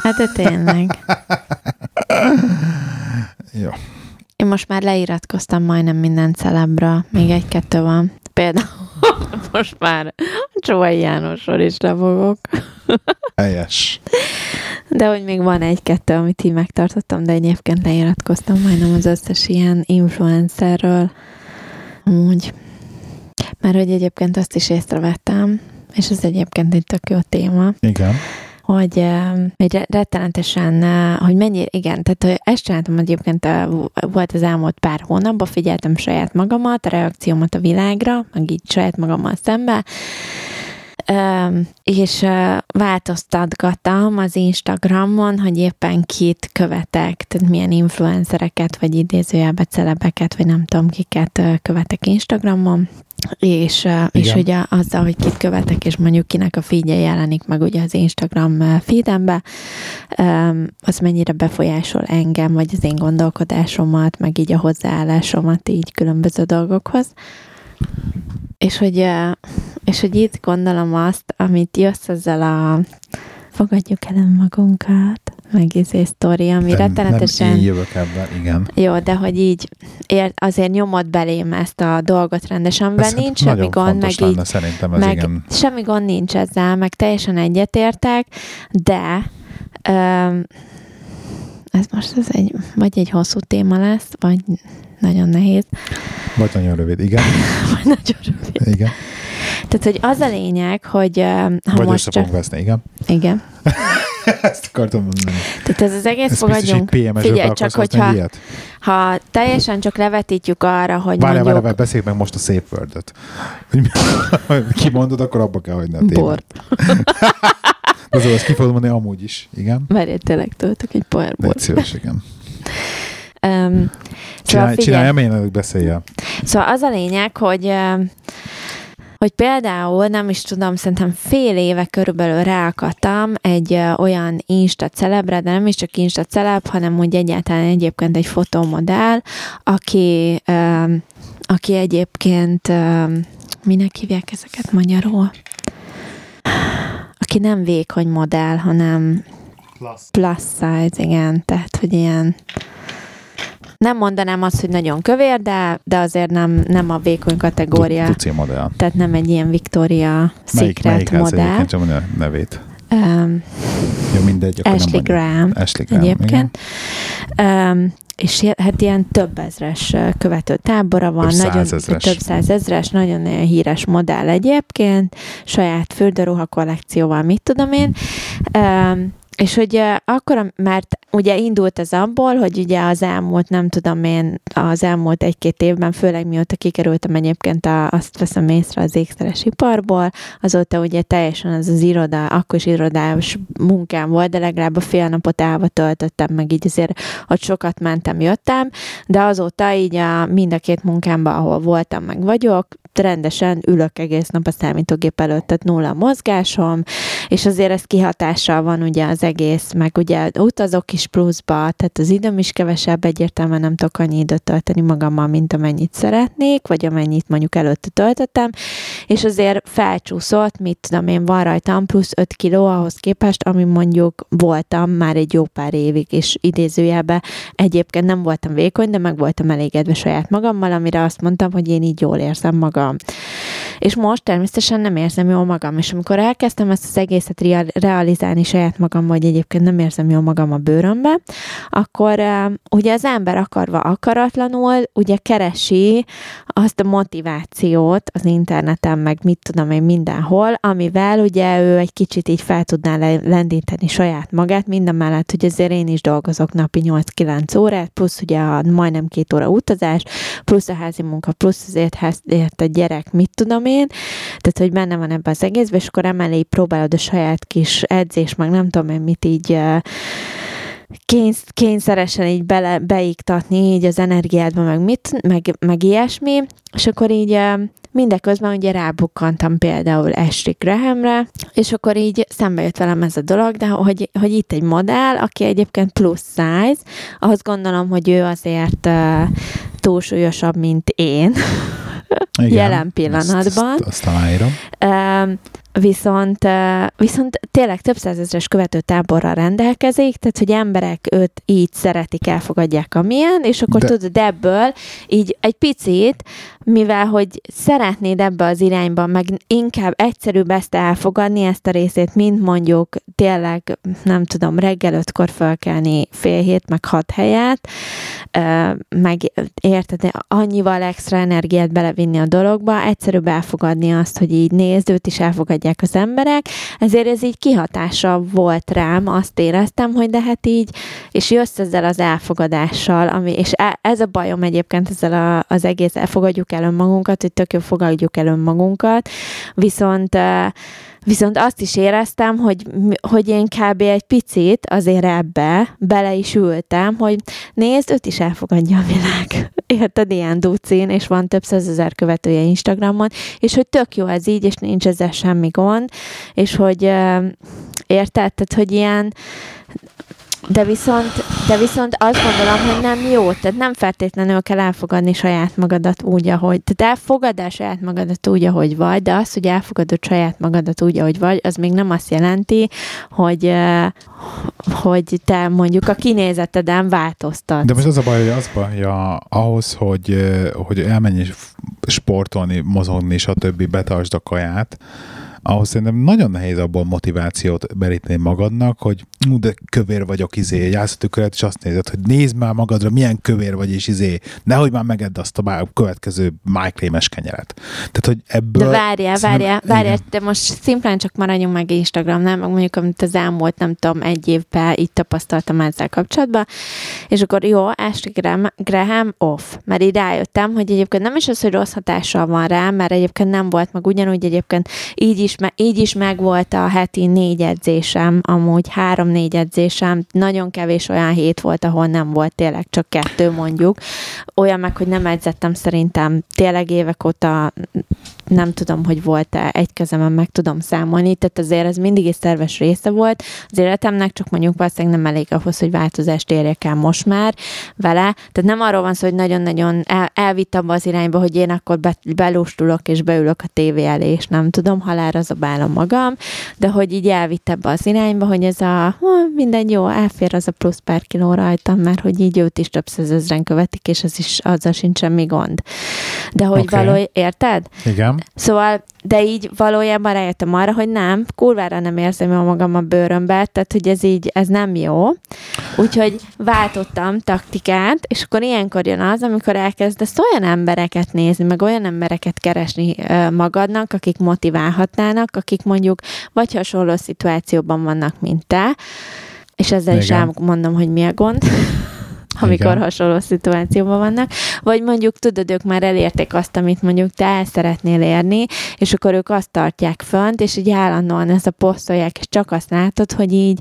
[0.03, 0.99] Hát de tényleg.
[3.63, 3.71] jó.
[4.37, 7.05] Én most már leiratkoztam majdnem minden celebra.
[7.11, 8.13] Még egy-kettő van.
[8.39, 8.91] Például
[9.53, 10.15] most már
[10.55, 12.39] Csóai Jánosról is lefogok.
[13.37, 14.01] Helyes.
[14.89, 19.83] De hogy még van egy-kettő, amit így megtartottam, de egyébként leiratkoztam majdnem az összes ilyen
[19.87, 21.11] influencerről.
[22.05, 22.53] Úgy.
[23.61, 25.61] Mert hogy egyébként azt is észrevettem,
[25.95, 27.73] és ez egyébként egy tök jó téma.
[27.81, 28.15] Igen.
[28.73, 29.05] Hogy,
[29.57, 30.85] hogy rettenetesen,
[31.19, 33.49] hogy mennyi, igen, tehát hogy ezt csináltam egyébként,
[34.01, 38.97] volt az elmúlt pár hónapban, figyeltem saját magamat, a reakciómat a világra, meg így saját
[38.97, 39.85] magammal szembe,
[41.83, 42.27] és
[42.67, 50.65] változtatgattam az Instagramon, hogy éppen kit követek, tehát milyen influencereket, vagy idézőjelbe celebeket, vagy nem
[50.65, 52.89] tudom kiket követek Instagramon,
[53.39, 57.83] és, és ugye azzal, hogy kit követek, és mondjuk kinek a feedje jelenik meg ugye
[57.83, 59.43] az Instagram feedembe,
[60.81, 67.13] az mennyire befolyásol engem, vagy az én gondolkodásomat, meg így a hozzáállásomat így különböző dolgokhoz.
[68.59, 69.07] És hogy,
[69.89, 72.81] és hogy itt gondolom azt, amit jössz ezzel a
[73.51, 75.21] fogadjuk el magunkat,
[75.51, 77.49] meg izé sztori, ami nem, rettenetesen...
[77.49, 78.71] Nem én jövök ebben, igen.
[78.75, 79.69] Jó, de hogy így
[80.07, 84.45] ér, azért nyomod belém ezt a dolgot rendesen, mert nincs semmi gond, meg lenne, így,
[84.45, 85.45] szerintem ez meg igen.
[85.51, 88.27] semmi gond nincs ezzel, meg teljesen egyetértek,
[88.71, 89.31] de
[89.89, 90.47] öm,
[91.71, 94.39] ez most ez egy, vagy egy hosszú téma lesz, vagy
[94.99, 95.65] nagyon nehéz.
[96.37, 97.23] Vagy nagyon rövid, igen.
[97.75, 98.75] vagy nagyon rövid.
[98.75, 98.91] Igen.
[99.69, 101.21] Tehát, hogy az a lényeg, hogy
[101.71, 102.31] ha Vagy most csak...
[102.31, 102.83] veszni, igen.
[103.07, 103.43] Igen.
[104.43, 105.37] Ezt akartam mondani.
[105.65, 106.91] Tehát ez az egész Ez fogadjunk.
[106.91, 108.39] Figyelj, csak hogyha ilyet?
[108.81, 111.63] ha teljesen csak levetítjük arra, hogy várj, mondjuk...
[111.63, 112.65] Várj, beszélj meg most a szép.
[114.47, 116.15] Hogy kimondod, akkor abba kell hagyni a témát.
[116.15, 116.55] Bort.
[118.11, 119.85] Azon ezt ki fogod mondani amúgy is, igen.
[119.89, 121.59] Várj, tényleg töltök egy pohár bort.
[121.59, 122.23] szíves, igen.
[123.47, 123.91] Um,
[124.43, 126.03] szóval Csinálj, csináljam, én beszéljem.
[126.45, 127.73] Szóval az a lényeg, hogy
[129.19, 135.51] hogy például, nem is tudom, szerintem fél éve körülbelül ráakadtam egy olyan Insta celebre, de
[135.51, 139.21] nem is csak Insta celeb, hanem úgy egyáltalán egyébként egy fotomodell,
[139.63, 140.43] aki,
[141.41, 142.73] aki egyébként
[143.65, 145.31] minek hívják ezeket magyarul?
[147.19, 149.25] Aki nem vékony modell, hanem
[149.79, 152.35] plus, plus size, igen, tehát, hogy ilyen
[153.85, 158.07] nem mondanám azt, hogy nagyon kövér, de, de azért nem, nem a vékony kategória.
[158.07, 158.71] Tuci modell.
[158.77, 161.65] Tehát nem egy ilyen Victoria Secret melyik, melyik modell.
[161.65, 162.61] Csak a nevét.
[162.91, 163.43] Um,
[164.15, 164.61] Jó, mindegy.
[164.61, 165.51] Akkor Ashley Graham.
[165.55, 166.59] Ashley Graham, egyébként.
[167.43, 172.03] Um, és hát ilyen több ezres követő tábora van, több nagyon százezres.
[172.03, 177.95] több százezres, nagyon híres modell egyébként, saját fürdőruha kollekcióval, mit tudom én.
[178.59, 179.13] Um,
[179.43, 184.41] és hogy akkor, mert ugye indult ez abból, hogy ugye az elmúlt, nem tudom én,
[184.55, 190.11] az elmúlt egy-két évben, főleg mióta kikerültem egyébként, a, azt veszem észre az ékszeres iparból,
[190.41, 195.09] azóta ugye teljesen az az iroda, akkor is irodás munkám volt, de legalább a fél
[195.09, 198.71] napot állva töltöttem, meg így azért, hogy sokat mentem, jöttem,
[199.07, 202.67] de azóta így a, mind a két munkámban, ahol voltam, meg vagyok,
[202.99, 206.83] rendesen ülök egész nap a számítógép előtt, tehát nulla mozgásom,
[207.29, 212.09] és azért ez kihatással van ugye az egész, meg ugye utazok is pluszba, tehát az
[212.09, 217.29] időm is kevesebb, egyértelműen nem tudok annyi időt tölteni magammal, mint amennyit szeretnék, vagy amennyit
[217.29, 218.51] mondjuk előtte töltöttem,
[219.07, 224.27] és azért felcsúszott, mit tudom én, van rajtam plusz 5 kiló ahhoz képest, ami mondjuk
[224.29, 227.23] voltam már egy jó pár évig, és idézőjelben
[227.55, 231.83] egyébként nem voltam vékony, de meg voltam elégedve saját magammal, amire azt mondtam, hogy én
[231.83, 232.97] így jól érzem magam.
[233.79, 238.79] És most természetesen nem érzem jól magam, és amikor elkezdtem ezt az egészet realizálni saját
[238.79, 241.21] magam, vagy egyébként nem érzem jól magam a bőrömbe,
[241.69, 242.21] akkor
[242.71, 246.05] ugye az ember akarva akaratlanul ugye keresi
[246.59, 252.29] azt a motivációt az interneten, meg mit tudom én mindenhol, amivel ugye ő egy kicsit
[252.29, 257.59] így fel tudná lendíteni saját magát, minden mellett, hogy azért én is dolgozok napi 8-9
[257.59, 260.03] órát, plusz ugye a majdnem két óra utazás,
[260.45, 263.87] plusz a házi munka, plusz azért a gyerek, mit tudom én,
[264.39, 268.35] tehát hogy benne van ebben az egészben, és akkor emellé próbálod a saját kis edzés,
[268.35, 269.59] meg nem tudom én mit így
[271.05, 276.41] kénysz, kényszeresen így bele, beiktatni így az energiádba, meg mit, meg, meg ilyesmi,
[276.73, 277.41] és akkor így
[277.91, 283.57] mindeközben ugye rábukkantam például Ashley Grahamre, és akkor így szembe jött velem ez a dolog,
[283.57, 286.81] de hogy, hogy itt egy modell, aki egyébként plus size,
[287.19, 289.23] ahhoz gondolom, hogy ő azért uh,
[289.81, 291.35] túlsúlyosabb, mint én.
[292.43, 293.77] Igen, jelen pillanatban.
[293.79, 294.55] Ezt, ezt aláírom.
[294.85, 295.39] Uh,
[295.73, 296.49] viszont,
[296.97, 303.43] viszont tényleg több százezres követő táborral rendelkezik, tehát hogy emberek őt így szeretik, elfogadják amilyen,
[303.43, 303.87] és akkor de...
[303.87, 304.73] tudod ebből
[305.09, 306.23] így egy picit,
[306.65, 312.41] mivel hogy szeretnéd ebbe az irányba, meg inkább egyszerűbb ezt elfogadni, ezt a részét, mint
[312.41, 317.69] mondjuk tényleg, nem tudom, reggel ötkor felkelni fél hét, meg hat helyet,
[318.89, 319.21] meg
[319.61, 325.21] érted, annyival extra energiát belevinni a dologba, egyszerűbb elfogadni azt, hogy így nézd, őt is
[325.21, 326.49] elfogadják az emberek,
[326.79, 330.71] ezért ez így kihatása volt rám, azt éreztem, hogy de hát így,
[331.11, 335.65] és jössz ezzel az elfogadással, ami, és e, ez a bajom egyébként ezzel a, az
[335.65, 339.09] egész elfogadjuk el önmagunkat, hogy tök jó fogadjuk el önmagunkat,
[339.55, 340.19] viszont
[341.09, 342.63] Viszont azt is éreztem, hogy,
[343.09, 343.81] hogy én kb.
[343.81, 347.17] egy picit azért ebbe bele is ültem, hogy
[347.55, 349.53] nézd, őt is elfogadja a világ.
[349.83, 354.45] Érted, ilyen ducin, és van több százezer követője Instagramon, és hogy tök jó ez így,
[354.45, 355.89] és nincs ezzel semmi gond,
[356.35, 356.83] és hogy
[357.87, 359.15] érted, tehát, hogy ilyen
[360.49, 365.57] de viszont, de viszont azt gondolom, hogy nem jó, tehát nem feltétlenül kell elfogadni saját
[365.57, 370.05] magadat úgy, ahogy, tehát elfogad el saját magadat úgy, ahogy vagy, de az, hogy elfogadod
[370.05, 372.69] saját magadat úgy, ahogy vagy, az még nem azt jelenti,
[373.11, 373.55] hogy,
[374.71, 377.65] hogy te mondjuk a kinézeteden változtat.
[377.65, 378.87] De most az a baj, hogy az baj,
[379.29, 381.25] ahhoz, hogy, hogy elmenj
[381.87, 384.79] sportolni, mozogni, többi betartsd a kaját,
[385.43, 390.93] ahhoz szerintem nagyon nehéz abból motivációt berítni magadnak, hogy ú, de kövér vagyok, izé, jársz
[390.93, 394.73] a tüköret, és azt nézed, hogy nézd már magadra, milyen kövér vagy, és izé, nehogy
[394.73, 397.55] már megedd azt a következő májkrémes kenyeret.
[397.77, 398.63] Tehát, hogy ebből...
[398.63, 402.39] De várjál, várjál, várjál, de most szimplán csak maradjunk meg Instagram, nem?
[402.39, 406.47] Meg mondjuk, amit az elmúlt, nem tudom, egy évben itt tapasztaltam ezzel kapcsolatban,
[407.09, 411.41] és akkor jó, Ashley Graham, Graham off, mert így rájöttem, hogy egyébként nem is az,
[411.41, 415.79] hogy rossz hatással van rá, mert egyébként nem volt, meg ugyanúgy egyébként így is így
[415.79, 421.87] is megvolt a heti négy edzésem, amúgy három-négy edzésem, nagyon kevés olyan hét volt, ahol
[421.87, 423.79] nem volt tényleg csak kettő mondjuk.
[424.35, 427.53] Olyan meg, hogy nem edzettem szerintem tényleg évek óta
[428.29, 432.59] nem tudom, hogy volt-e egy kezemen meg tudom számolni, tehát azért ez mindig egy szerves
[432.59, 437.07] része volt az életemnek, csak mondjuk valószínűleg nem elég ahhoz, hogy változást érjek el most
[437.07, 437.35] már
[437.77, 438.15] vele.
[438.33, 441.79] Tehát nem arról van szó, hogy nagyon-nagyon el, elvitt abba az irányba, hogy én akkor
[441.79, 446.15] be, belustulok és beülök a tévé elé, és nem tudom, halára zabálom magam,
[446.57, 448.97] de hogy így elvitt ebbe az irányba, hogy ez a
[449.35, 452.87] minden jó, elfér az a plusz pár kiló rajtam, mert hogy így őt is több
[452.87, 455.63] százezren követik, és az is, azzal sincs semmi gond.
[456.33, 456.85] De hogy okay.
[456.85, 457.67] való, érted?
[457.85, 458.23] Igen.
[458.35, 463.47] Szóval, de így valójában rájöttem arra, hogy nem, kurvára nem érzem jól magam a bőrömbe,
[463.47, 465.09] tehát hogy ez így, ez nem jó.
[465.77, 471.85] Úgyhogy váltottam taktikát, és akkor ilyenkor jön az, amikor elkezdesz olyan embereket nézni, meg olyan
[471.85, 472.95] embereket keresni
[473.31, 476.01] magadnak, akik motiválhatnának, akik mondjuk
[476.33, 478.77] vagy hasonló szituációban vannak, mint te,
[479.57, 480.05] és ezzel Igen.
[480.05, 481.43] is elmondom, hogy mi a gond
[482.41, 482.83] amikor Igen.
[482.83, 484.31] hasonló szituációban vannak,
[484.61, 489.15] vagy mondjuk tudod, ők már elérték azt, amit mondjuk te el szeretnél érni, és akkor
[489.15, 493.33] ők azt tartják fönt, és így állandóan ezt a posztolják, és csak azt látod, hogy
[493.33, 493.59] így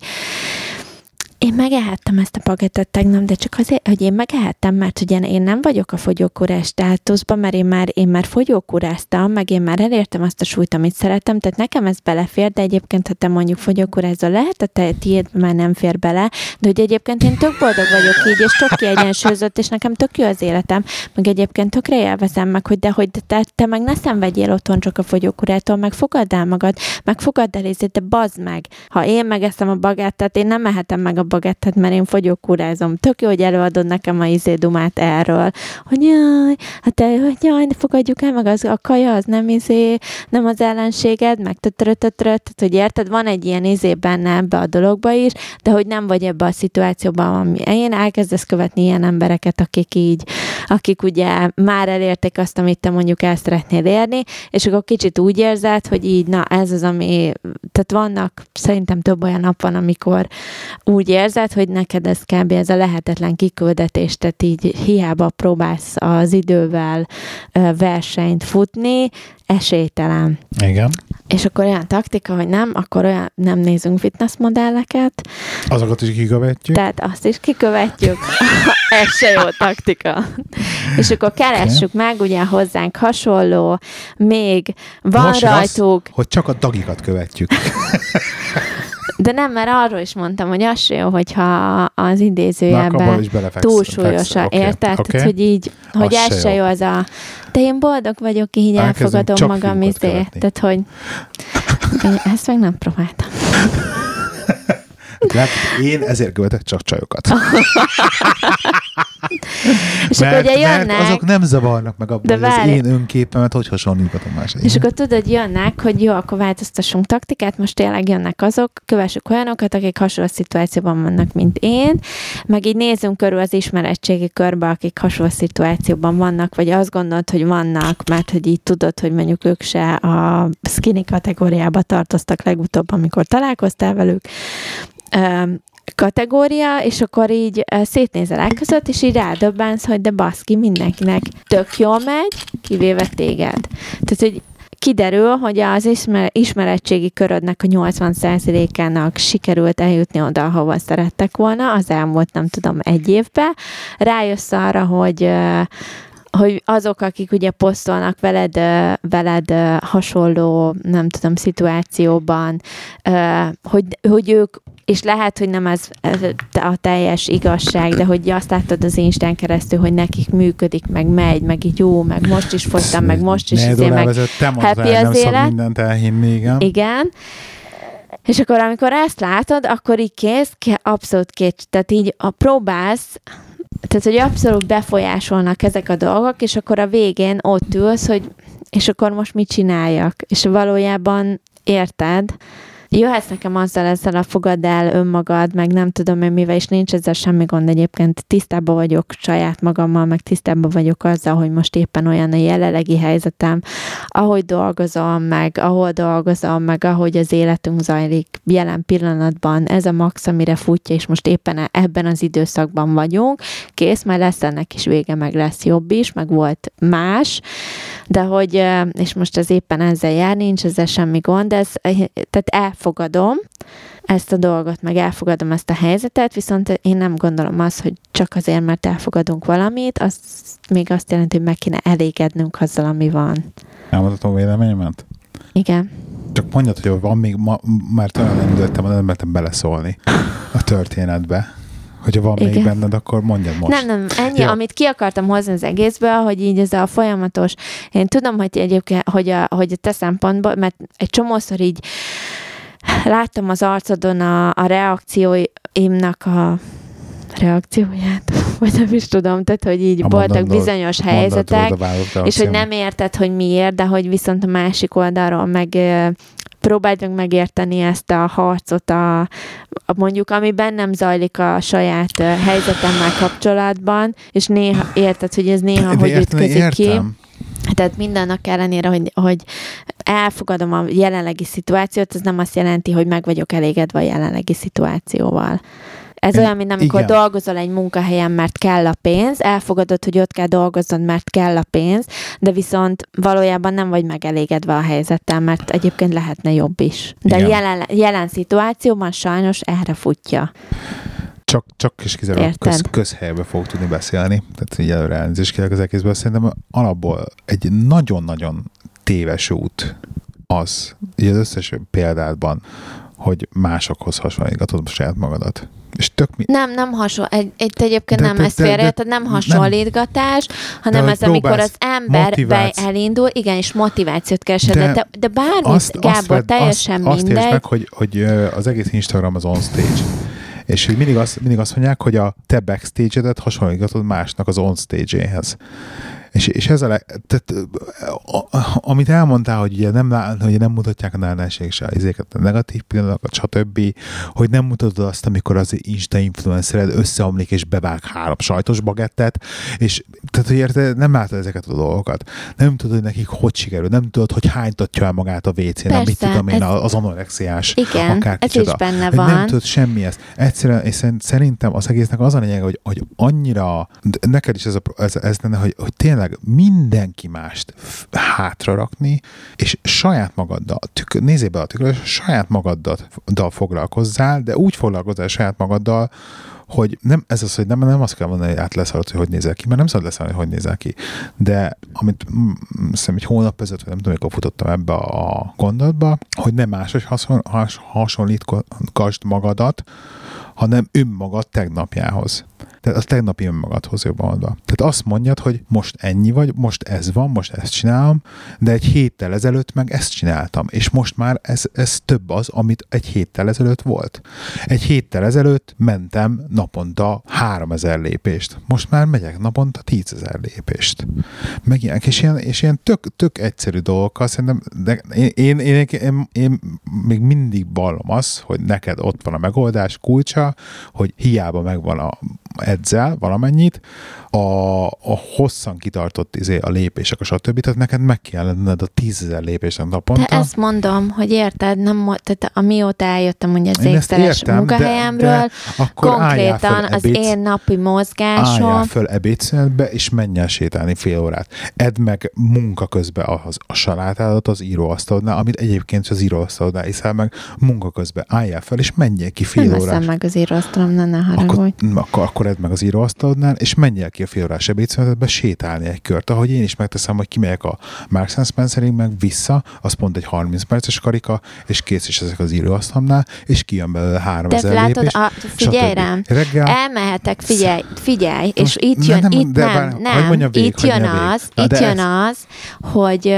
[1.37, 5.41] én megehettem ezt a pagettet tegnap, de csak azért, hogy én megehettem, mert ugye én
[5.41, 10.21] nem vagyok a fogyókúrás státuszban, mert én már, én már fogyókúráztam, meg én már elértem
[10.21, 14.29] azt a súlyt, amit szeretem, tehát nekem ez belefér, de egyébként, ha te mondjuk fogyókúrázol,
[14.29, 16.29] lehet, a te tiéd már nem fér bele,
[16.59, 20.25] de hogy egyébként én tök boldog vagyok így, és tök kiegyensúlyozott, és nekem tök jó
[20.25, 20.83] az életem,
[21.15, 24.97] meg egyébként tökre élvezem meg, hogy de hogy te, te meg ne szenvedjél otthon csak
[24.97, 28.65] a fogyókúrától, meg fogadd el magad, meg fogadd el, de bazd meg.
[28.89, 32.95] Ha én megeszem a bagettát, én nem mehetem meg a bagettet, mert én fogyókúrázom.
[32.95, 35.51] Tök jó, hogy előadod nekem a izédumát erről,
[35.85, 39.97] hogy jaj, hát te, hogy jaj, fogadjuk el, meg az a kaja, az nem izé,
[40.29, 45.11] nem az ellenséged, meg tehát hogy érted, van egy ilyen izé benne ebbe a dologba
[45.11, 45.31] is,
[45.63, 50.23] de hogy nem vagy ebbe a szituációban, ami én elkezdesz követni ilyen embereket, akik így,
[50.67, 55.37] akik ugye már elérték azt, amit te mondjuk el szeretnél érni, és akkor kicsit úgy
[55.37, 57.31] érzed, hogy így, na ez az, ami,
[57.71, 60.27] tehát vannak, szerintem több olyan nap van, amikor
[60.83, 62.51] úgy érzed, hogy neked ez kb.
[62.51, 67.07] ez a lehetetlen kiküldetés, tehát így hiába próbálsz az idővel
[67.77, 69.09] versenyt futni,
[69.45, 70.37] esélytelen.
[70.63, 70.89] Igen.
[71.27, 75.21] És akkor olyan taktika, hogy nem, akkor olyan nem nézünk fitnessmodelleket.
[75.67, 76.75] Azokat is kikövetjük.
[76.75, 78.17] Tehát azt is kikövetjük.
[79.01, 80.25] Ez se jó taktika.
[80.97, 82.05] És akkor keressük okay.
[82.05, 83.79] meg, ugye hozzánk hasonló,
[84.17, 86.01] még van Most rajtuk.
[86.05, 87.49] Az, hogy csak a tagikat követjük.
[89.17, 91.43] De nem, mert arról is mondtam, hogy az jó, hogyha
[91.95, 94.59] az idézőjelben túlsúlyos, okay.
[94.59, 94.99] érted?
[94.99, 95.21] Okay.
[95.21, 97.05] hogy így, hogy az ez se jó az a...
[97.51, 100.27] De én boldog vagyok, így Elkezdünk elfogadom magam izé.
[100.39, 100.79] Tehát, hogy
[102.03, 103.27] én ezt meg nem próbáltam.
[105.33, 105.47] Lát,
[105.81, 107.27] én ezért követek csak csajokat.
[110.17, 111.01] és mert, akkor ugye mert jönnek...
[111.01, 112.69] azok nem zavarnak meg abban, De hogy az várj.
[112.69, 117.75] én önképemet hogy hasonlítgatom más És akkor tudod, jönnek, hogy jó, akkor változtassunk taktikát, most
[117.75, 121.99] tényleg jönnek azok, kövessük olyanokat, akik hasonló szituációban vannak, mint én,
[122.45, 127.45] meg így nézzünk körül az ismeretségi körbe, akik hasonló szituációban vannak, vagy azt gondolod, hogy
[127.45, 133.25] vannak, mert hogy így tudod, hogy mondjuk ők se a skinny kategóriába tartoztak legutóbb, amikor
[133.25, 134.21] találkoztál velük,
[135.95, 141.21] kategória, és akkor így ö, szétnézel el között, és így rádöbbensz, hogy de baszki, mindenkinek
[141.47, 143.59] tök jól megy, kivéve téged.
[143.99, 144.41] Tehát, hogy
[144.79, 151.89] kiderül, hogy az ismer- ismeretségi körödnek a 80%-ának sikerült eljutni oda, ahova szerettek volna, az
[151.89, 153.53] elmúlt, nem tudom, egy évben.
[153.97, 155.61] Rájössz arra, hogy ö,
[156.37, 162.61] hogy azok, akik ugye posztolnak veled, ö, veled hasonló, nem tudom, szituációban,
[163.63, 164.55] hogy, hogy ők
[164.87, 166.21] és lehet, hogy nem ez ez
[166.51, 171.41] a teljes igazság, de hogy azt láttad az Instán keresztül, hogy nekik működik, meg megy,
[171.41, 174.09] meg így jó, meg most is fogytam, meg most is, izé, meg
[174.39, 175.47] happy az élet.
[175.47, 176.59] mindent elhinni, igen.
[176.59, 177.11] igen.
[178.25, 183.19] És akkor, amikor ezt látod, akkor így kész, abszolút két, tehát így a próbálsz,
[183.87, 188.31] tehát, hogy abszolút befolyásolnak ezek a dolgok, és akkor a végén ott ülsz, hogy
[188.69, 190.15] és akkor most mit csináljak?
[190.27, 192.29] És valójában érted,
[192.89, 196.93] jöhetsz nekem azzal ezzel a fogad el önmagad, meg nem tudom én mivel, és nincs
[196.93, 198.25] ezzel semmi gond egyébként.
[198.27, 203.61] Tisztában vagyok saját magammal, meg tisztában vagyok azzal, hogy most éppen olyan a jelenlegi helyzetem,
[204.07, 209.65] ahogy dolgozom, meg ahol dolgozom, meg ahogy az életünk zajlik jelen pillanatban.
[209.65, 213.41] Ez a max, amire futja, és most éppen ebben az időszakban vagyunk.
[213.73, 217.41] Kész, majd lesz ennek is vége, meg lesz jobb is, meg volt más,
[218.07, 221.71] de hogy, ö, és most ez éppen ezzel jár, nincs ezzel semmi gond, ez,
[222.29, 223.37] tehát elfogadom
[224.03, 228.35] ezt a dolgot, meg elfogadom ezt a helyzetet, viszont én nem gondolom azt, hogy csak
[228.35, 230.19] azért, mert elfogadunk valamit, az
[230.69, 233.53] még azt jelenti, hogy meg kéne elégednünk azzal, ami van.
[233.89, 235.05] Elmondhatom véleményemet?
[235.51, 235.91] Igen.
[236.33, 237.59] Csak mondjad, hogy van még, ma,
[237.95, 239.97] mert olyan nem ültem, nem mertem beleszólni
[240.53, 241.55] a történetbe.
[242.03, 242.63] Hogyha van még Igen.
[242.63, 243.71] benned, akkor mondjad most.
[243.71, 244.47] Nem, nem, ennyi, Jó.
[244.47, 247.53] amit ki akartam hozni az egészből, hogy így ez a folyamatos,
[247.91, 251.79] én tudom, hogy egyébként, hogy a, hogy a te szempontból, mert egy csomószor így
[253.03, 256.57] láttam az arcodon a, a reakcióimnak a
[257.39, 261.73] reakcióját, vagy nem is tudom, tehát, hogy így A voltak mondatod- bizonyos helyzetek,
[262.23, 265.77] és hogy nem érted, hogy miért, de hogy viszont a másik oldalról meg
[266.61, 269.19] próbáld meg megérteni ezt a harcot, a,
[269.85, 275.89] a mondjuk, ami bennem zajlik a saját helyzetemmel kapcsolatban, és néha érted, hogy ez néha
[275.89, 276.99] De hogy érteni ütközik ki.
[277.73, 279.43] Tehát mindannak ellenére, hogy, hogy
[280.03, 285.61] elfogadom a jelenlegi szituációt, ez nem azt jelenti, hogy meg vagyok elégedve a jelenlegi szituációval.
[286.19, 287.15] Ez olyan, mint amikor igen.
[287.15, 291.63] dolgozol egy munkahelyen, mert kell a pénz, elfogadod, hogy ott kell dolgoznod, mert kell a
[291.69, 292.05] pénz,
[292.39, 297.13] de viszont valójában nem vagy megelégedve a helyzettel, mert egyébként lehetne jobb is.
[297.21, 297.49] De Igen.
[297.49, 300.51] jelen, jelen szituációban sajnos erre futja.
[301.51, 304.43] Csak, csak és kizárólag köz, közhelybe fog tudni beszélni.
[304.55, 306.13] Tehát így előre elnézést kérek az egészből.
[306.13, 308.71] Szerintem alapból egy nagyon-nagyon
[309.03, 309.95] téves út
[310.47, 312.61] az, így az összes példádban,
[313.15, 315.67] hogy másokhoz hasonlítgatod saját magadat.
[315.97, 316.43] És tök mi...
[316.47, 317.29] Nem, nem hasonló.
[317.31, 319.31] Egy, egy, egyébként De- nem de- ez de- de- félreérted, nem nem.
[319.31, 320.47] hasonlítgatás,
[320.81, 325.07] hanem hogy ez, amikor az ember be elindul, igen, és motivációt keresed, de, De de,
[325.19, 327.37] de bármit, azt, Gábor, vedd- teljesen azt, azt mindegy.
[327.37, 328.23] értsd meg, hogy, hogy
[328.55, 330.03] az egész Instagram az on stage.
[330.67, 334.75] És hogy mindig azt, mindig azt mondják, hogy a te backstage-edet hasonlítgatod másnak az on
[334.75, 335.57] stage-éhez.
[336.31, 337.69] És, és ez a, leg, tehát,
[338.25, 342.39] a, a, amit elmondtál, hogy ugye nem, hogy nem mutatják a náláség se izéket, a
[342.39, 343.79] negatív pillanatokat, stb.,
[344.31, 349.43] hogy nem mutatod azt, amikor az Insta influencered összeomlik és bevág három sajtos bagettet,
[349.77, 352.29] és tehát, hogy érted, nem látod ezeket a dolgokat.
[352.57, 355.97] Nem tudod, hogy nekik hogy sikerül, nem tudod, hogy hánytatja el magát a WC-n, nem
[356.05, 358.71] mit Persze, tudom én, ez- az anorexiás Igen, akár ez kicsoda.
[358.71, 359.25] is benne van.
[359.33, 360.19] Nem tudod semmi ezt.
[360.35, 363.89] Egyszerűen, és szerint- szerintem az egésznek az a lényeg, hogy, hogy annyira,
[364.27, 367.73] neked is ez, a, ez, ez lenne, hogy, hogy tényleg mindenki mást
[368.11, 369.19] hátra rakni,
[369.55, 372.97] és saját magaddal, tükör, nézzél be a tükörbe, és saját magaddal
[373.49, 376.09] foglalkozzál, de úgy foglalkozzál saját magaddal,
[376.67, 379.29] hogy nem, ez az, hogy nem, nem azt kell mondani, hogy át leszarod, hogy hogy
[379.29, 380.95] nézel ki, mert nem szabad leszarni, hogy hogy nézel ki.
[381.37, 386.17] De amit mm, szerintem egy hónap ezelőtt, vagy nem tudom, mikor futottam ebbe a gondolatba,
[386.37, 389.83] hogy nem máshogy hason, has, hasonlítgasd magadat,
[390.53, 392.45] hanem önmagad tegnapjához.
[392.87, 394.47] Tehát a tegnapi önmagadhoz jobban mondva.
[394.65, 398.21] Tehát azt mondjad, hogy most ennyi vagy, most ez van, most ezt csinálom,
[398.59, 402.85] de egy héttel ezelőtt meg ezt csináltam, és most már ez, ez több az, amit
[402.89, 404.21] egy héttel ezelőtt volt.
[404.65, 408.59] Egy héttel ezelőtt mentem naponta 3000 lépést.
[408.67, 411.07] Most már megyek naponta 10 ezer lépést.
[411.63, 415.85] Meg ilyen, és ilyen, és ilyen tök, tök egyszerű dolgokkal szerintem, de én, én, én,
[415.91, 416.59] én, én
[417.07, 420.55] még mindig ballom az, hogy neked ott van a megoldás kulcsa,
[420.91, 422.19] hogy hiába megvan a
[422.77, 423.81] edzel valamennyit,
[424.29, 427.59] a, a hosszan kitartott izé, a lépések, a stb.
[427.59, 430.25] Tehát neked meg kell lenned a tízezer lépésen naponta.
[430.29, 435.83] De ezt mondom, hogy érted, nem, tehát amióta eljöttem ugye az ékszeres munkahelyemről, de, de
[435.83, 438.67] akkor konkrétan az ebéd, én napi mozgásom.
[438.67, 441.49] Álljál föl ebédszünetbe, és menj el sétálni fél órát.
[441.75, 447.33] Edd meg munka közben az, a salátádat az íróasztalodnál, amit egyébként az íróasztalodnál iszel meg,
[447.59, 449.93] munka közben álljál fel, és menjél ki fél nem órát.
[449.93, 454.09] Nem meg az íróasztalom, ne, ne akkor, akkor, akkor edd meg az íróasztalodnál, és menjél
[454.09, 457.77] ki a fél órás ebédszünetbe sétálni egy kört, ahogy én is megteszem, hogy kimegyek a
[458.09, 462.51] Marks Spencerig meg vissza, az pont egy 30 perces karika, és kész is ezek az
[462.51, 465.13] íróasztalomnál, és kijön belőle 3000 de lépés.
[465.13, 465.97] A, figyelj stb.
[465.97, 470.65] rám, Reggel, elmehetek, figyelj, figyelj, és Most itt jön, nem, itt nem, bár, nem, végig,
[470.65, 472.05] itt jön az, Na, itt jön ez...
[472.29, 472.37] az,
[472.91, 473.35] hogy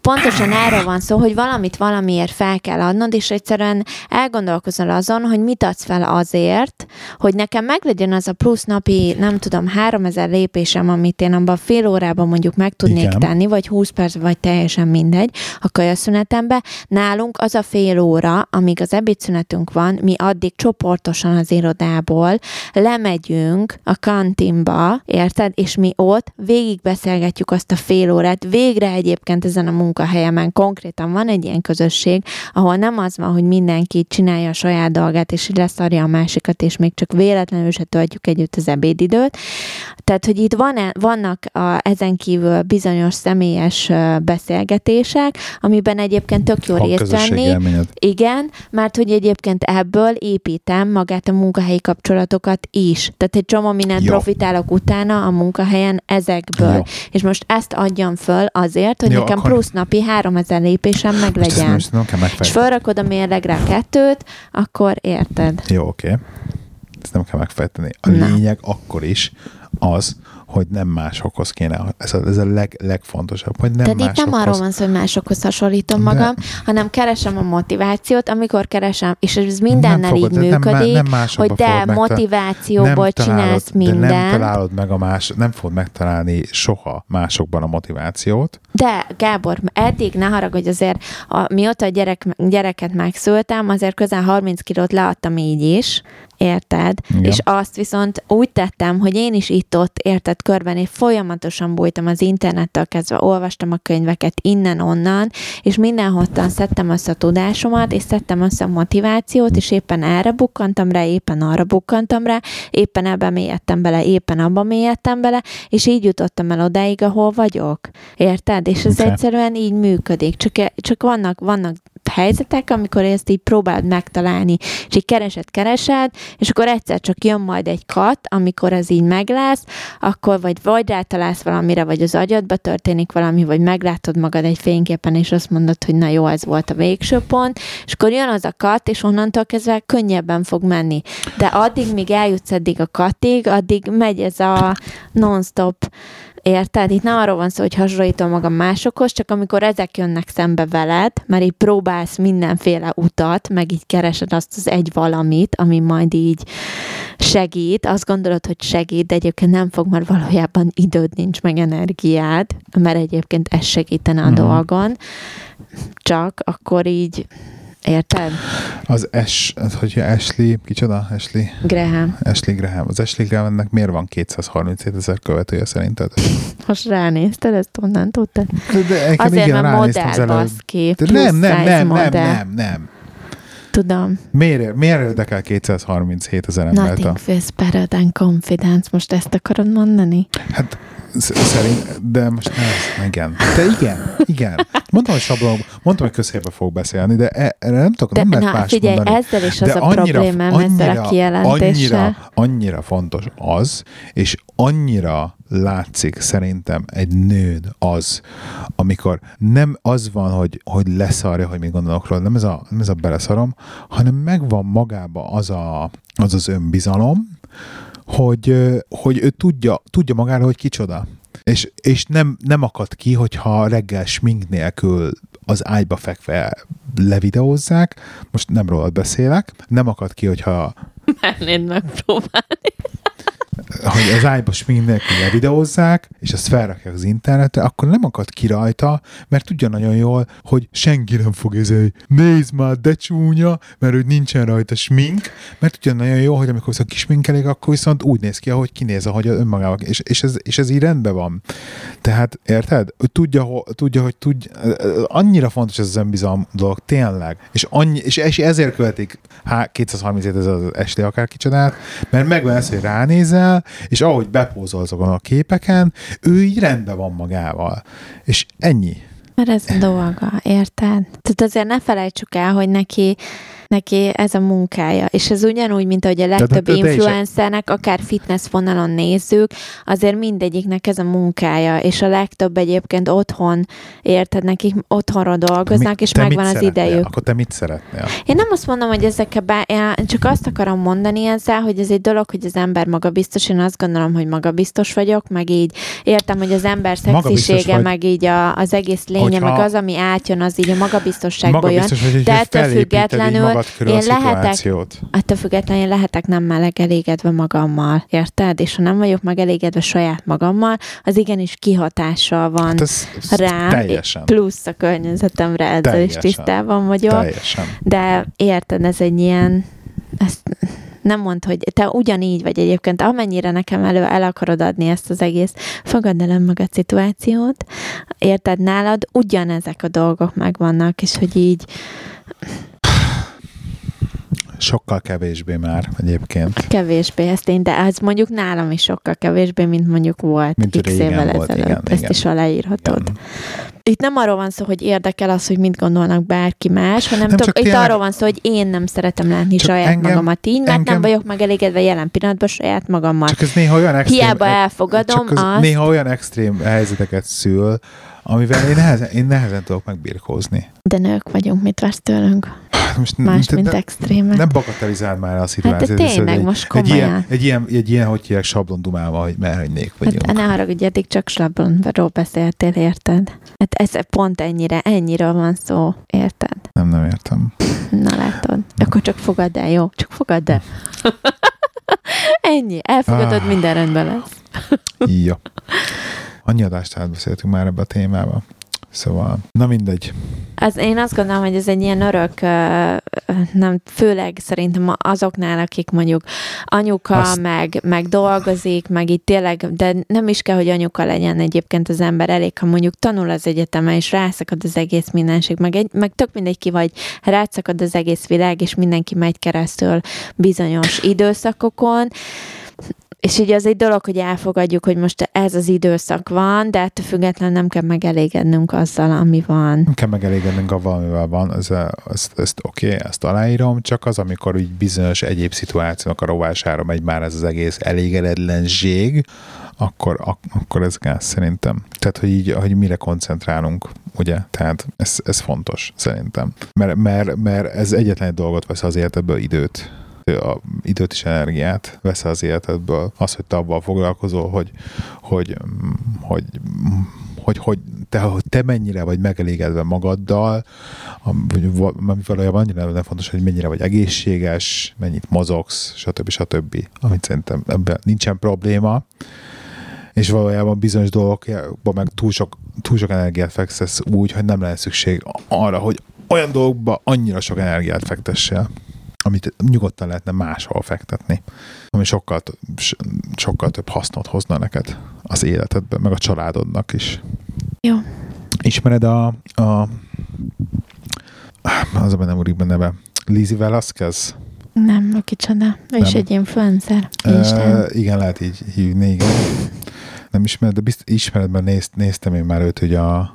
[0.00, 5.40] pontosan erről van szó, hogy valamit valamiért fel kell adnod, és egyszerűen elgondolkozol azon, hogy
[5.40, 6.86] mit adsz fel azért,
[7.18, 11.86] hogy nekem meglegyen az a plusz napi, nem tudom, 3000 lépésem, amit én abban fél
[11.86, 13.18] órában mondjuk meg tudnék Igen.
[13.18, 15.30] tenni, vagy 20 perc, vagy teljesen mindegy,
[15.60, 16.62] a kajaszünetembe.
[16.88, 22.38] Nálunk az a fél óra, amíg az ebédszünetünk van, mi addig csoportosan az irodából
[22.72, 25.52] lemegyünk a kantinba, érted?
[25.54, 28.46] És mi ott végigbeszélgetjük azt a fél órát.
[28.50, 33.44] Végre egyébként ezen a munkahelyemen konkrétan van egy ilyen közösség, ahol nem az van, hogy
[33.44, 38.26] mindenki csinálja a saját dolgát, és leszarja a másikat, és még csak véletlenül se töltjük
[38.26, 39.36] együtt az ebédidőt.
[40.04, 43.90] Tehát, hogy itt van, vannak a, ezen kívül bizonyos személyes
[44.22, 47.56] beszélgetések, amiben egyébként tök jó részt venni.
[48.00, 53.10] Igen, mert hogy egyébként ebből építem magát a munkahelyi kapcsolatokat is.
[53.16, 54.10] Tehát egy csomó mindent jó.
[54.10, 56.74] profitálok utána a munkahelyen ezekből.
[56.74, 56.82] Jó.
[57.10, 61.36] És most ezt adjam föl azért, hogy jó, nekem plusz 20 napi 3000 lépésen meg
[61.36, 61.70] legyen.
[61.70, 65.62] Most, most kell és felrakod a mérlegre a kettőt, akkor érted.
[65.68, 66.10] Jó, oké.
[66.10, 66.20] Okay.
[67.02, 67.90] Ezt nem kell megfejteni.
[68.00, 68.26] A Na.
[68.26, 69.32] lényeg akkor is
[69.78, 70.16] az,
[70.48, 71.94] hogy nem másokhoz kéne.
[71.96, 74.18] Ez a, ez a leg, legfontosabb, hogy nem Tehát másokhoz.
[74.18, 76.12] itt nem arról van szó, hogy másokhoz hasonlítom de...
[76.12, 76.34] magam,
[76.64, 81.52] hanem keresem a motivációt, amikor keresem, és ez mindennel fogod, így működik, nem, nem hogy
[81.52, 84.00] te motivációból nem csinálsz mindent.
[84.00, 88.60] De nem találod meg a más, nem fogod megtalálni soha másokban a motivációt.
[88.72, 94.60] De Gábor, eddig ne haragudj, azért a, mióta a gyerek, gyereket megszültem, azért közel 30
[94.60, 96.02] kilót leadtam így is,
[96.38, 97.00] érted?
[97.10, 97.24] Igen.
[97.24, 102.20] És azt viszont úgy tettem, hogy én is itt-ott, érted, körben, és folyamatosan bújtam az
[102.20, 105.30] internettel kezdve, olvastam a könyveket innen-onnan,
[105.62, 110.90] és mindenhottan szedtem össze a tudásomat, és szedtem össze a motivációt, és éppen erre bukkantam
[110.90, 116.04] rá, éppen arra bukkantam rá, éppen ebbe mélyedtem bele, éppen abba mélyedtem bele, és így
[116.04, 117.80] jutottam el odáig, ahol vagyok.
[118.16, 118.68] Érted?
[118.68, 119.10] És ez okay.
[119.10, 120.36] egyszerűen így működik.
[120.36, 121.76] Csak, csak vannak, vannak
[122.08, 124.56] helyzetek, amikor ezt így próbáld megtalálni,
[124.88, 129.02] és így keresed, keresed, és akkor egyszer csak jön majd egy kat, amikor ez így
[129.02, 129.64] meglátsz,
[130.00, 135.14] akkor vagy vagy rátalálsz valamire, vagy az agyadba történik valami, vagy meglátod magad egy fényképen,
[135.14, 138.44] és azt mondod, hogy na jó, ez volt a végső pont, és akkor jön az
[138.44, 141.02] a kat, és onnantól kezdve könnyebben fog menni.
[141.36, 144.76] De addig, míg eljutsz eddig a katig, addig megy ez a
[145.12, 145.86] non-stop
[146.42, 146.90] Érted?
[146.90, 151.12] Itt nem arról van szó, hogy hasonlítom magam másokhoz, csak amikor ezek jönnek szembe veled,
[151.26, 156.42] mert így próbálsz mindenféle utat, meg így keresed azt az egy valamit, ami majd így
[157.18, 162.46] segít, azt gondolod, hogy segít, de egyébként nem fog, mert valójában időd nincs, meg energiád,
[162.78, 164.34] mert egyébként ez segítene a mm.
[164.34, 164.96] dolgon,
[166.02, 167.26] csak akkor így
[167.88, 168.32] Érted?
[168.84, 171.06] Az S, hogyha Ashley, kicsoda?
[171.10, 171.44] Ashley?
[171.62, 172.16] Graham.
[172.22, 172.86] Ashley Graham.
[172.88, 176.12] Az Ashley Grahamnek miért van 237 ezer követője szerinted?
[176.66, 178.46] Most ránézted, ezt onnan tudtad?
[178.72, 182.88] De, de Azért, igen, mert modell baszki, nem, nem, nem, nem, nem, nem.
[183.70, 184.18] Tudom.
[184.30, 186.88] Miért, miért érdekel 237 ezer embert?
[186.88, 188.88] Nothing feels better than confidence.
[188.92, 190.28] Most ezt akarod mondani?
[190.52, 190.78] Hát
[191.16, 193.36] szerint, de most nem, igen.
[193.56, 194.66] De igen, igen.
[194.92, 198.40] Mondtam, hogy sablon, mondtam, hogy közhelybe fog beszélni, de e, erre nem tudok, de, nem
[198.40, 199.16] lehet más figyelj, mondani.
[199.16, 201.98] ezzel is az de a annyira, problémám annyira, ezzel a kijelentéssel.
[201.98, 203.82] Annyira, annyira fontos az,
[204.12, 208.20] és annyira látszik szerintem egy nőd az,
[208.76, 212.80] amikor nem az van, hogy, hogy leszarja, hogy mit gondolok róla, nem ez a, nem
[212.80, 213.54] ez a beleszarom,
[213.88, 217.38] hanem megvan magába az a, az, az önbizalom,
[218.08, 218.54] hogy,
[218.88, 221.06] hogy ő tudja, tudja magára, hogy kicsoda.
[221.42, 225.10] És, és nem, nem akad ki, hogyha reggel smink nélkül
[225.44, 226.64] az ágyba fekve
[226.96, 228.00] levideózzák,
[228.30, 230.74] most nem rólad beszélek, nem akad ki, hogyha
[231.20, 232.74] Mernéd megpróbálni.
[233.66, 239.00] Hogy az smink nélkül levideózzák, és azt felrakják az internetre, akkor nem akad ki rajta,
[239.28, 244.06] mert tudja nagyon jól, hogy senki nem fog ezzel, nézd már, de csúnya, mert hogy
[244.06, 245.20] nincsen rajta smink,
[245.58, 249.06] mert tudja nagyon jól, hogy amikor viszont kisminkelik, akkor viszont úgy néz ki, ahogy kinéz,
[249.06, 251.42] ahogy önmagával, és, és, ez, és ez így rendben van.
[252.00, 252.88] Tehát, érted?
[253.12, 254.50] Tudja, ho, tudja hogy tudja,
[255.06, 257.36] annyira fontos ez az önbizalom dolog, tényleg.
[257.52, 261.74] És, annyi, és ezért követik há, 237 ezer az esti akár kicsodát,
[262.10, 263.47] mert megvan ez, hogy ránézel,
[263.88, 267.82] és ahogy bepózol azokon a képeken, ő így rendben van magával.
[268.24, 268.96] És ennyi.
[269.34, 271.06] Mert ez dolga, érted?
[271.20, 273.16] Tehát azért ne felejtsük el, hogy neki
[273.68, 275.06] neki ez a munkája.
[275.10, 279.50] És ez ugyanúgy, mint ahogy a legtöbb influencernek, akár fitness vonalon nézzük,
[279.84, 283.66] azért mindegyiknek ez a munkája, és a legtöbb egyébként otthon,
[284.02, 286.70] érted, nekik otthonról dolgoznak, Mi- és megvan az szeretnél?
[286.70, 287.06] idejük.
[287.06, 288.06] Akkor te mit szeretnél?
[288.24, 289.62] Én nem azt mondom, hogy ezekkel bá...
[289.66, 293.48] én csak azt akarom mondani ezzel, hogy ez egy dolog, hogy az ember magabiztos.
[293.48, 297.82] Én azt gondolom, hogy magabiztos vagyok, meg így értem, hogy az ember szexisége, vagy.
[297.82, 301.70] meg így a, az egész lénye, Hogyha- meg az, ami átjön, az így a magabiztosságból
[301.70, 301.80] jön.
[301.80, 305.00] Magabiztos vagy, hogy de ettől függetlenül magad körül a én lehetek- szituációt.
[305.10, 308.60] Attól függetlenül én lehetek nem megelégedve magammal, érted?
[308.60, 313.68] És ha nem vagyok megelégedve saját magammal, az igenis kihatással van Hát ez, ez rám,
[313.70, 314.24] teljesen.
[314.24, 316.20] plusz a környezetemre, ezzel is Teljesen.
[316.20, 317.12] tisztában vagyok.
[317.20, 317.64] Teljesen.
[317.80, 319.64] De érted, ez egy ilyen,
[320.18, 320.40] ezt
[321.02, 325.22] nem mondd, hogy te ugyanígy vagy egyébként, amennyire nekem elő el akarod adni ezt az
[325.22, 325.52] egész,
[325.84, 327.64] fogadd el önmagad szituációt,
[328.18, 331.64] érted, nálad ugyanezek a dolgok megvannak, és hogy így
[334.58, 336.66] Sokkal kevésbé már egyébként.
[336.68, 340.92] kevésbé ezt én, de ez mondjuk nálam is sokkal kevésbé, mint mondjuk volt Mint x
[340.98, 341.64] évvel volt, ezelőtt.
[341.68, 342.10] igen, ezt igen.
[342.10, 343.00] is aláírhatod.
[343.00, 343.16] Igen.
[343.82, 347.36] Itt nem arról van szó, hogy érdekel az, hogy mit gondolnak bárki más, hanem Nem,
[347.36, 350.46] tök, itt tényleg- arról van szó, hogy én nem szeretem látni Csak saját engem- magamat
[350.46, 353.28] így, mert engem- nem vagyok megelégedve jelen pillanatban saját magammal.
[353.28, 354.18] Csak ez néha olyan extrém...
[354.20, 355.60] Hiába elfogadom csak ez azt.
[355.60, 357.78] néha olyan extrém helyzeteket szül,
[358.22, 360.66] amivel én nehezen, én nehezen tudok megbirkózni.
[360.82, 362.46] De nők vagyunk, mit vársz tőlünk?
[362.98, 364.34] Most Más, te- mint ne-.
[364.36, 365.88] Nem bagatelizáld már a szituációt.
[365.88, 367.24] Hát de tényleg, egy, most egy ilyen, komolyan.
[367.28, 370.26] egy, ilyen, egy ilyen, hogy hívják, sablondumával, merhennék vagyunk.
[370.26, 373.28] Hát ne haragudj, eddig csak slablonról beszéltél, érted?
[373.58, 376.56] Hát ez pont ennyire, ennyiről van szó, érted?
[376.72, 377.52] Nem, nem értem.
[377.90, 378.58] Na látod.
[378.76, 379.90] Akkor csak fogadd el, jó?
[379.94, 380.62] Csak fogadd el.
[382.40, 382.78] Ennyi.
[382.82, 383.46] Elfogadod, Ah.
[383.48, 384.30] minden rendben lesz.
[385.24, 385.34] Jó.
[386.44, 388.42] Annyi adást átbeszéltünk már ebbe a témába.
[388.90, 390.12] Szóval, na mindegy.
[390.60, 392.40] Az, én azt gondolom, hogy ez egy ilyen örök,
[393.52, 396.22] nem, főleg szerintem azoknál, akik mondjuk
[396.64, 401.40] anyuka, Azt- meg, meg dolgozik, meg itt tényleg, de nem is kell, hogy anyuka legyen
[401.40, 405.76] egyébként az ember, elég, ha mondjuk tanul az egyetemen, és rászakad az egész mindenség, meg,
[405.76, 406.90] egy, meg tök mindegy ki vagy,
[407.22, 410.00] rászakad az egész világ, és mindenki megy keresztül
[410.36, 412.08] bizonyos időszakokon,
[413.20, 417.06] és így az egy dolog, hogy elfogadjuk, hogy most ez az időszak van, de ettől
[417.06, 419.78] függetlenül nem kell megelégednünk azzal, ami van.
[419.78, 421.68] Nem kell megelégednünk a valamivel van, ez,
[422.10, 426.84] ezt, ezt oké, okay, ezt aláírom, csak az, amikor így bizonyos egyéb szituációnak a rovására
[426.84, 429.26] megy már ez az egész elégedetlenség,
[429.76, 431.82] akkor, ak- akkor ez gáz szerintem.
[431.98, 434.38] Tehát, hogy így, hogy mire koncentrálunk, ugye?
[434.50, 436.52] Tehát ez, ez fontos szerintem.
[436.72, 439.90] Mert, mert, mert ez egyetlen egy dolgot vesz az életedből időt
[440.36, 443.12] a időt és energiát vesz az életedből.
[443.16, 444.70] Az, hogy te abban foglalkozol, hogy,
[445.20, 445.56] hogy,
[446.20, 446.44] hogy,
[447.36, 450.64] hogy, hogy te, te mennyire vagy megelégedve magaddal,
[451.48, 451.76] vagy
[452.26, 456.28] valójában annyira nem fontos, hogy mennyire vagy egészséges, mennyit mozogsz, stb.
[456.28, 456.88] stb.
[457.00, 459.04] Amit szerintem ebben nincsen probléma
[460.18, 464.76] és valójában bizonyos dolgokban meg túl sok, túl sok energiát fektesz úgy, hogy nem lenne
[464.76, 468.68] szükség arra, hogy olyan dolgokba annyira sok energiát fektessél,
[469.28, 471.42] amit nyugodtan lehetne máshol fektetni,
[471.88, 472.42] ami sokkal,
[473.36, 477.20] sokkal több hasznot hozna neked az életedben, meg a családodnak is.
[477.80, 477.96] Jó.
[478.62, 479.88] Ismered a, a
[481.94, 482.94] az a nem úrik neve,
[483.26, 484.34] Lizzie Velasquez?
[484.72, 485.76] Nem, a kicsoda.
[485.92, 487.08] Ő is egy influencer.
[487.24, 489.28] Uh, igen, lehet így hívni, igen.
[490.30, 493.32] Nem ismered, de bizt, ismered, mert nézt, néztem én már őt, hogy a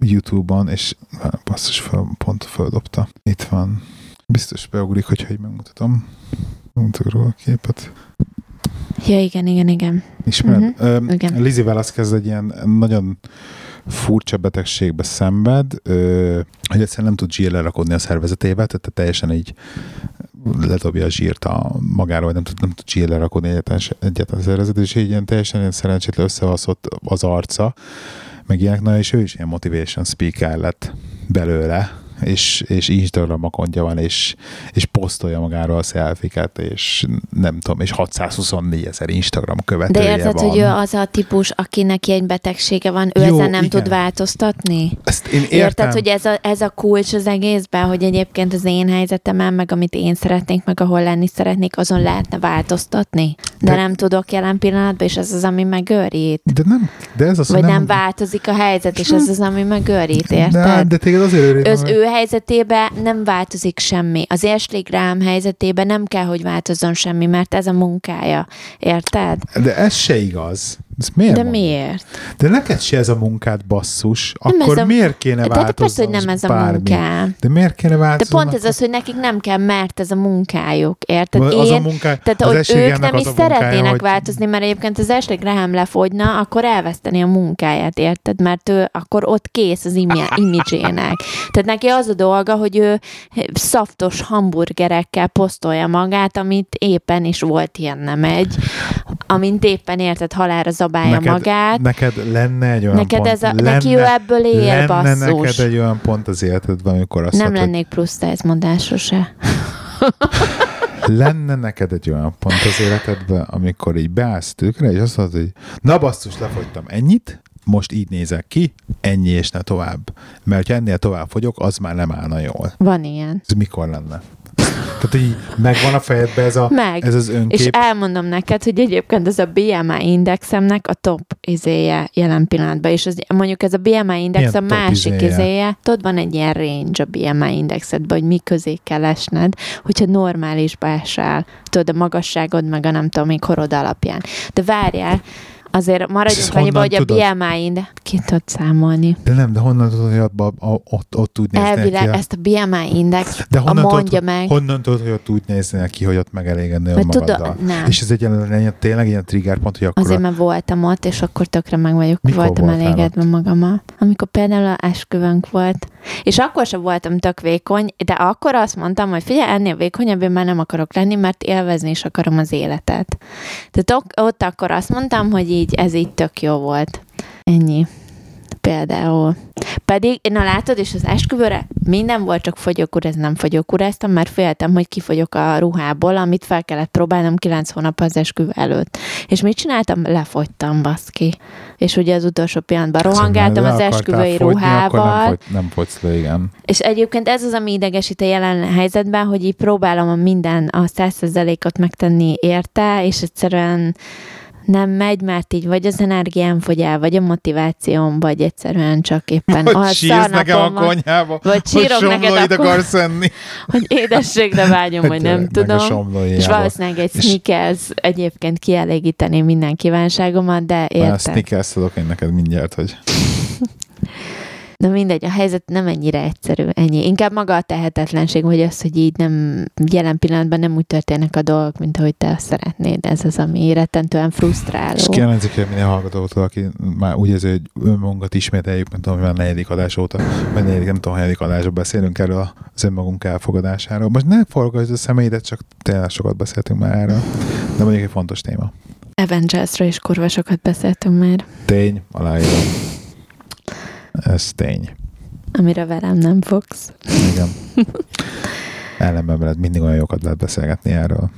[0.00, 0.96] YouTube-on, és
[1.44, 3.08] basszus, föl, pont földobta.
[3.22, 3.82] Itt van.
[4.26, 6.08] Biztos beugrik, hogyha így megmutatom.
[6.98, 7.92] Róla a képet.
[9.06, 10.02] Ja, igen, igen, igen.
[10.24, 10.62] Ismered?
[10.62, 11.12] Uh-huh.
[11.12, 11.42] igen.
[11.42, 13.18] Lizzie Velasquez egy ilyen nagyon
[13.86, 16.40] furcsa betegségbe szenved, ö,
[16.70, 19.54] hogy egyszerűen nem tud zsír lerakodni a szervezetébe, tehát teljesen így
[20.60, 24.76] ledobja a zsírt a magáról, nem tud, nem tud zsír lerakni egyet, egyet az szervezet,
[24.76, 27.74] és így ilyen teljesen ilyen szerencsétlen összevaszott az arca,
[28.50, 30.92] meg ilyenek, na és ő is ilyen motivation speaker lett
[31.26, 31.92] belőle,
[32.24, 34.34] és, és Instagram akontja van, és,
[34.72, 37.04] és posztolja magáról a szelfiket, és
[37.36, 40.48] nem tudom, és 624 ezer Instagram követője De érted, van.
[40.48, 43.68] hogy ő az a típus, aki neki egy betegsége van, ő Jó, ezen nem igen.
[43.82, 44.98] tud változtatni?
[45.04, 45.58] Ezt én értem.
[45.58, 49.72] Érted, hogy ez a, ez a kulcs az egészben, hogy egyébként az én helyzetemen, meg
[49.72, 53.34] amit én szeretnék, meg ahol lenni szeretnék, azon lehetne változtatni?
[53.38, 56.42] De, De- de nem tudok jelen pillanatban, és ez az, ami megőrít.
[56.54, 59.62] De nem, de ez az, Vagy nem, nem változik a helyzet, és ez az, ami
[59.62, 60.86] megőrít, De, érted?
[60.88, 64.24] de téged azért őrít, Az ő helyzetében nem változik semmi.
[64.28, 68.46] Az Ashley Graham helyzetében nem kell, hogy változzon semmi, mert ez a munkája.
[68.78, 69.38] Érted?
[69.62, 70.78] De ez se igaz.
[71.00, 71.60] Ez miért De mondod?
[71.60, 72.04] miért?
[72.38, 74.32] De neked se ez a munkád, basszus.
[74.42, 75.74] Nem Akkor ez a- miért kéne De, de változni?
[75.74, 77.34] persze, hogy nem ez a munkám.
[77.40, 78.34] De miért kéne De változni?
[78.34, 81.42] pont ez az, hogy nekik nem kell, mert ez a munkájuk, érted?
[81.42, 84.62] Az a Én, munká, tehát, az hogy ők nem is a szeretnének hogy- változni, mert
[84.62, 88.40] egyébként az Ashley Graham lefogyna, akkor elveszteni a munkáját, érted?
[88.40, 91.14] Mert ő akkor ott kész az imi- imidzsének.
[91.50, 93.00] Tehát neki az a dolga, hogy ő
[93.52, 98.54] szaftos hamburgerekkel posztolja magát, amit éppen is volt ilyen nem egy,
[99.26, 101.80] amint éppen érted, halára zabálja neked, magát.
[101.80, 105.56] Neked lenne egy olyan Neked pont, ez a, lenne, neki ő ebből él, lenne basszus.
[105.56, 109.34] neked egy olyan pont az életedben, amikor azt Nem mondod, lennék plusz size mondás sose.
[111.00, 115.34] hogy lenne neked egy olyan pont az életedben, amikor így beállsz tükre, és azt mondod,
[115.34, 120.14] hogy na basszus, lefogytam ennyit, most így nézek ki, ennyi és ne tovább.
[120.44, 122.72] Mert ha ennél tovább fogyok, az már nem állna jól.
[122.76, 123.42] Van ilyen.
[123.46, 124.20] Ez mikor lenne?
[125.00, 127.04] Tehát így megvan a fejedben ez, a, Meg.
[127.04, 127.58] ez az önkép.
[127.58, 133.06] És elmondom neked, hogy egyébként ez a BMI indexemnek a top izéje jelen pillanatban, és
[133.06, 135.30] az, mondjuk ez a BMI index Milyen a másik izéje?
[135.30, 135.78] izéje.
[135.82, 140.86] tudod, van egy ilyen range a BMI indexedben, hogy mi közé kell esned, hogyha normálisba
[140.86, 144.22] esel, tudod, a magasságod, meg a nem tudom, mi korod alapján.
[144.54, 145.20] De várjál,
[145.70, 147.36] azért maradjunk annyiba, hogy a tudod?
[147.36, 149.16] BMI index, ki tud számolni.
[149.24, 152.18] De nem, de honnan tudod, hogy abba, a, ott, ott úgy néznél Elvileg ki?
[152.18, 154.48] ezt a BMI index de a mondja tudod, meg.
[154.48, 157.36] honnan tudod, hogy ott úgy néznél ki, hogy ott megelégednél Mert magaddal?
[157.36, 157.86] tudod, nem.
[157.86, 161.46] És ez egy ilyen, tényleg ilyen triggerpont, hogy akkor Azért, mert voltam ott, és akkor
[161.46, 163.82] tökre meg vagyok, Mikor voltam elégedve magammal.
[163.98, 165.86] Amikor például a esküvőnk volt.
[166.22, 170.30] És akkor sem voltam tök vékony, de akkor azt mondtam, hogy figyelj, ennél vékonyabb én
[170.30, 173.18] már nem akarok lenni, mert élvezni is akarom az életet.
[173.70, 177.00] Tehát ott, ott akkor azt mondtam, hogy így ez így tök jó volt.
[177.42, 177.86] Ennyi.
[178.60, 179.36] Például.
[179.84, 184.72] Pedig, na látod, és az esküvőre minden volt, csak fogyókúr, ez nem fogyókúráztam, mert féltem,
[184.72, 188.98] hogy kifogyok a ruhából, amit fel kellett próbálnom 9 hónap az esküvő előtt.
[189.26, 190.02] És mit csináltam?
[190.02, 191.34] Lefogytam, baszki.
[191.76, 196.00] És ugye az utolsó pillanatban rohangáltam le az esküvői fogyni, ruhával, Nem, fogy, nem fogysz
[196.00, 196.50] le, igen.
[196.64, 200.86] és egyébként ez az, ami idegesít a jelen helyzetben, hogy így próbálom a minden, a
[200.86, 203.94] százszerzelékot megtenni érte, és egyszerűen
[204.64, 209.30] nem megy, mert így vagy az energiám fogy el, vagy a motivációm, vagy egyszerűen csak
[209.30, 213.30] éppen Vagy a sírsz nekem a konyhába, vagy sírok hogy neked akkor- akarsz enni.
[213.66, 215.78] hogy édességre vágyom, vagy nem tudom.
[216.24, 221.20] És valószínűleg egy És- sneakers egyébként kielégíteni minden kívánságomat, de Már a érted.
[221.20, 222.96] sneakers adok én neked mindjárt, hogy
[224.80, 227.06] De mindegy, a helyzet nem ennyire egyszerű, ennyi.
[227.06, 231.42] Inkább maga a tehetetlenség, hogy az, hogy így nem, jelen pillanatban nem úgy történnek a
[231.42, 233.06] dolgok, mint ahogy te azt szeretnéd.
[233.06, 234.96] Ez az, ami rettentően frusztráló.
[234.96, 236.66] És kérdezik, hogy minden hallgatótól, aki
[236.98, 240.18] már úgy érzi, hogy önmagunkat ismételjük, nem tudom, hogy már negyedik adás óta,
[240.52, 244.08] vagy negyedik, nem tudom, negyedik adásban beszélünk erről az önmagunk elfogadásáról.
[244.08, 247.20] Most ne forgasd a személyedet, csak tényleg sokat beszéltünk már erről.
[247.76, 248.72] De mondjuk egy fontos téma.
[249.14, 252.98] Avengers-ről is kurva sokat beszéltünk már, Tény, aláírom.
[254.12, 254.90] Ez tény.
[255.52, 256.92] amire velem nem fogsz.
[257.32, 257.48] Igen.
[258.98, 261.30] Ellenben veled mindig olyan jókat lehet beszélgetni erről.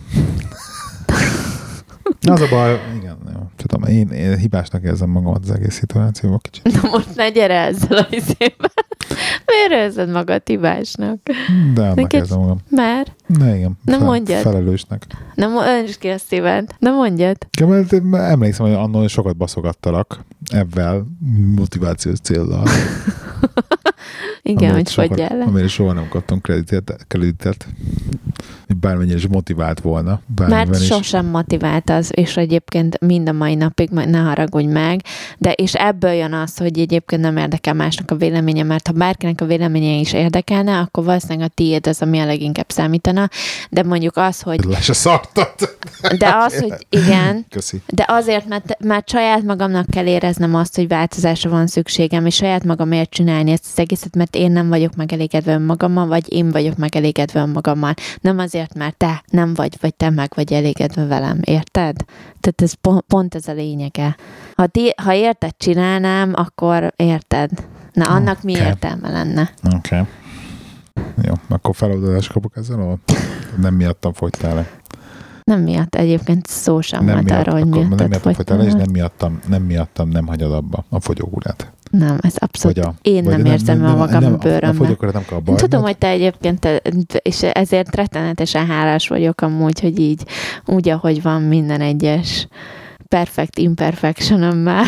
[2.29, 6.83] Az a baj, igen, jó, tudom, én, én hibásnak érzem magamat az egész szituációban kicsit.
[6.83, 8.71] Na most ne gyere ezzel a izével.
[9.47, 11.19] Miért érzed magad hibásnak?
[11.75, 12.59] De annak érzem magam.
[12.71, 13.07] Már?
[13.27, 14.41] De igen, Na mondjad.
[14.41, 15.07] felelősnek.
[15.35, 16.75] Na, öntsd ki a szíved.
[16.79, 17.37] Na mondjad.
[17.61, 21.17] Igen, mert emlékszem, hogy annól sokat baszogattalak ebben
[21.57, 22.67] motivációs céllal.
[24.61, 25.45] Igen, hogy fogyjál sokat, le.
[25.45, 27.67] amire soha nem kaptam kreditet, kreditet.
[28.81, 30.21] Bármennyire is motivált volna.
[30.47, 30.87] Mert is.
[30.87, 35.01] sosem motivált az, és egyébként mind a mai napig, ne haragudj meg,
[35.39, 39.41] de és ebből jön az, hogy egyébként nem érdekel másnak a véleménye, mert ha bárkinek
[39.41, 43.29] a véleménye is érdekelne, akkor valószínűleg a tiéd az, ami a leginkább számítana,
[43.71, 45.77] de mondjuk az, hogy szartat.
[46.19, 47.83] de az, hogy igen, Köszi.
[47.87, 52.65] de azért, mert, mert saját magamnak kell éreznem azt, hogy változásra van szükségem, és saját
[52.65, 57.41] magamért csinálni ezt az egészet, mert én nem vagyok megelégedve önmagammal, vagy én vagyok megelégedve
[57.41, 57.95] önmagammal.
[58.21, 61.97] Nem azért, mert te nem vagy, vagy te meg vagy elégedve velem, érted?
[62.41, 64.17] Tehát ez pont, pont ez a lényege.
[64.55, 67.51] Ha, ti, ha érted csinálnám, akkor érted.
[67.93, 68.53] Na, annak okay.
[68.55, 69.51] mi értelme lenne?
[69.65, 69.77] Oké.
[69.77, 70.03] Okay.
[71.23, 72.99] Jó, akkor feloldalást kapok ezzel,
[73.61, 74.67] nem miattam fogytál le.
[75.45, 77.89] Nem miatt egyébként szó sem nem volt miatt, arra, hogy miatt.
[77.89, 81.73] Nem miatt fogytál le, és nem miattam, nem miattam nem hagyod abba a fogyógurát.
[81.99, 82.77] Nem, ez abszolút.
[82.77, 84.87] Vagy a, én vagy nem érzem nem, a magam nem, bőrömbe.
[84.87, 86.83] A, a nem kell a Tudom, hogy te egyébként,
[87.23, 90.23] és ezért rettenetesen hálás vagyok amúgy, hogy így,
[90.67, 92.49] úgy, ahogy van minden egyes
[93.09, 94.85] perfect imperfectionömmel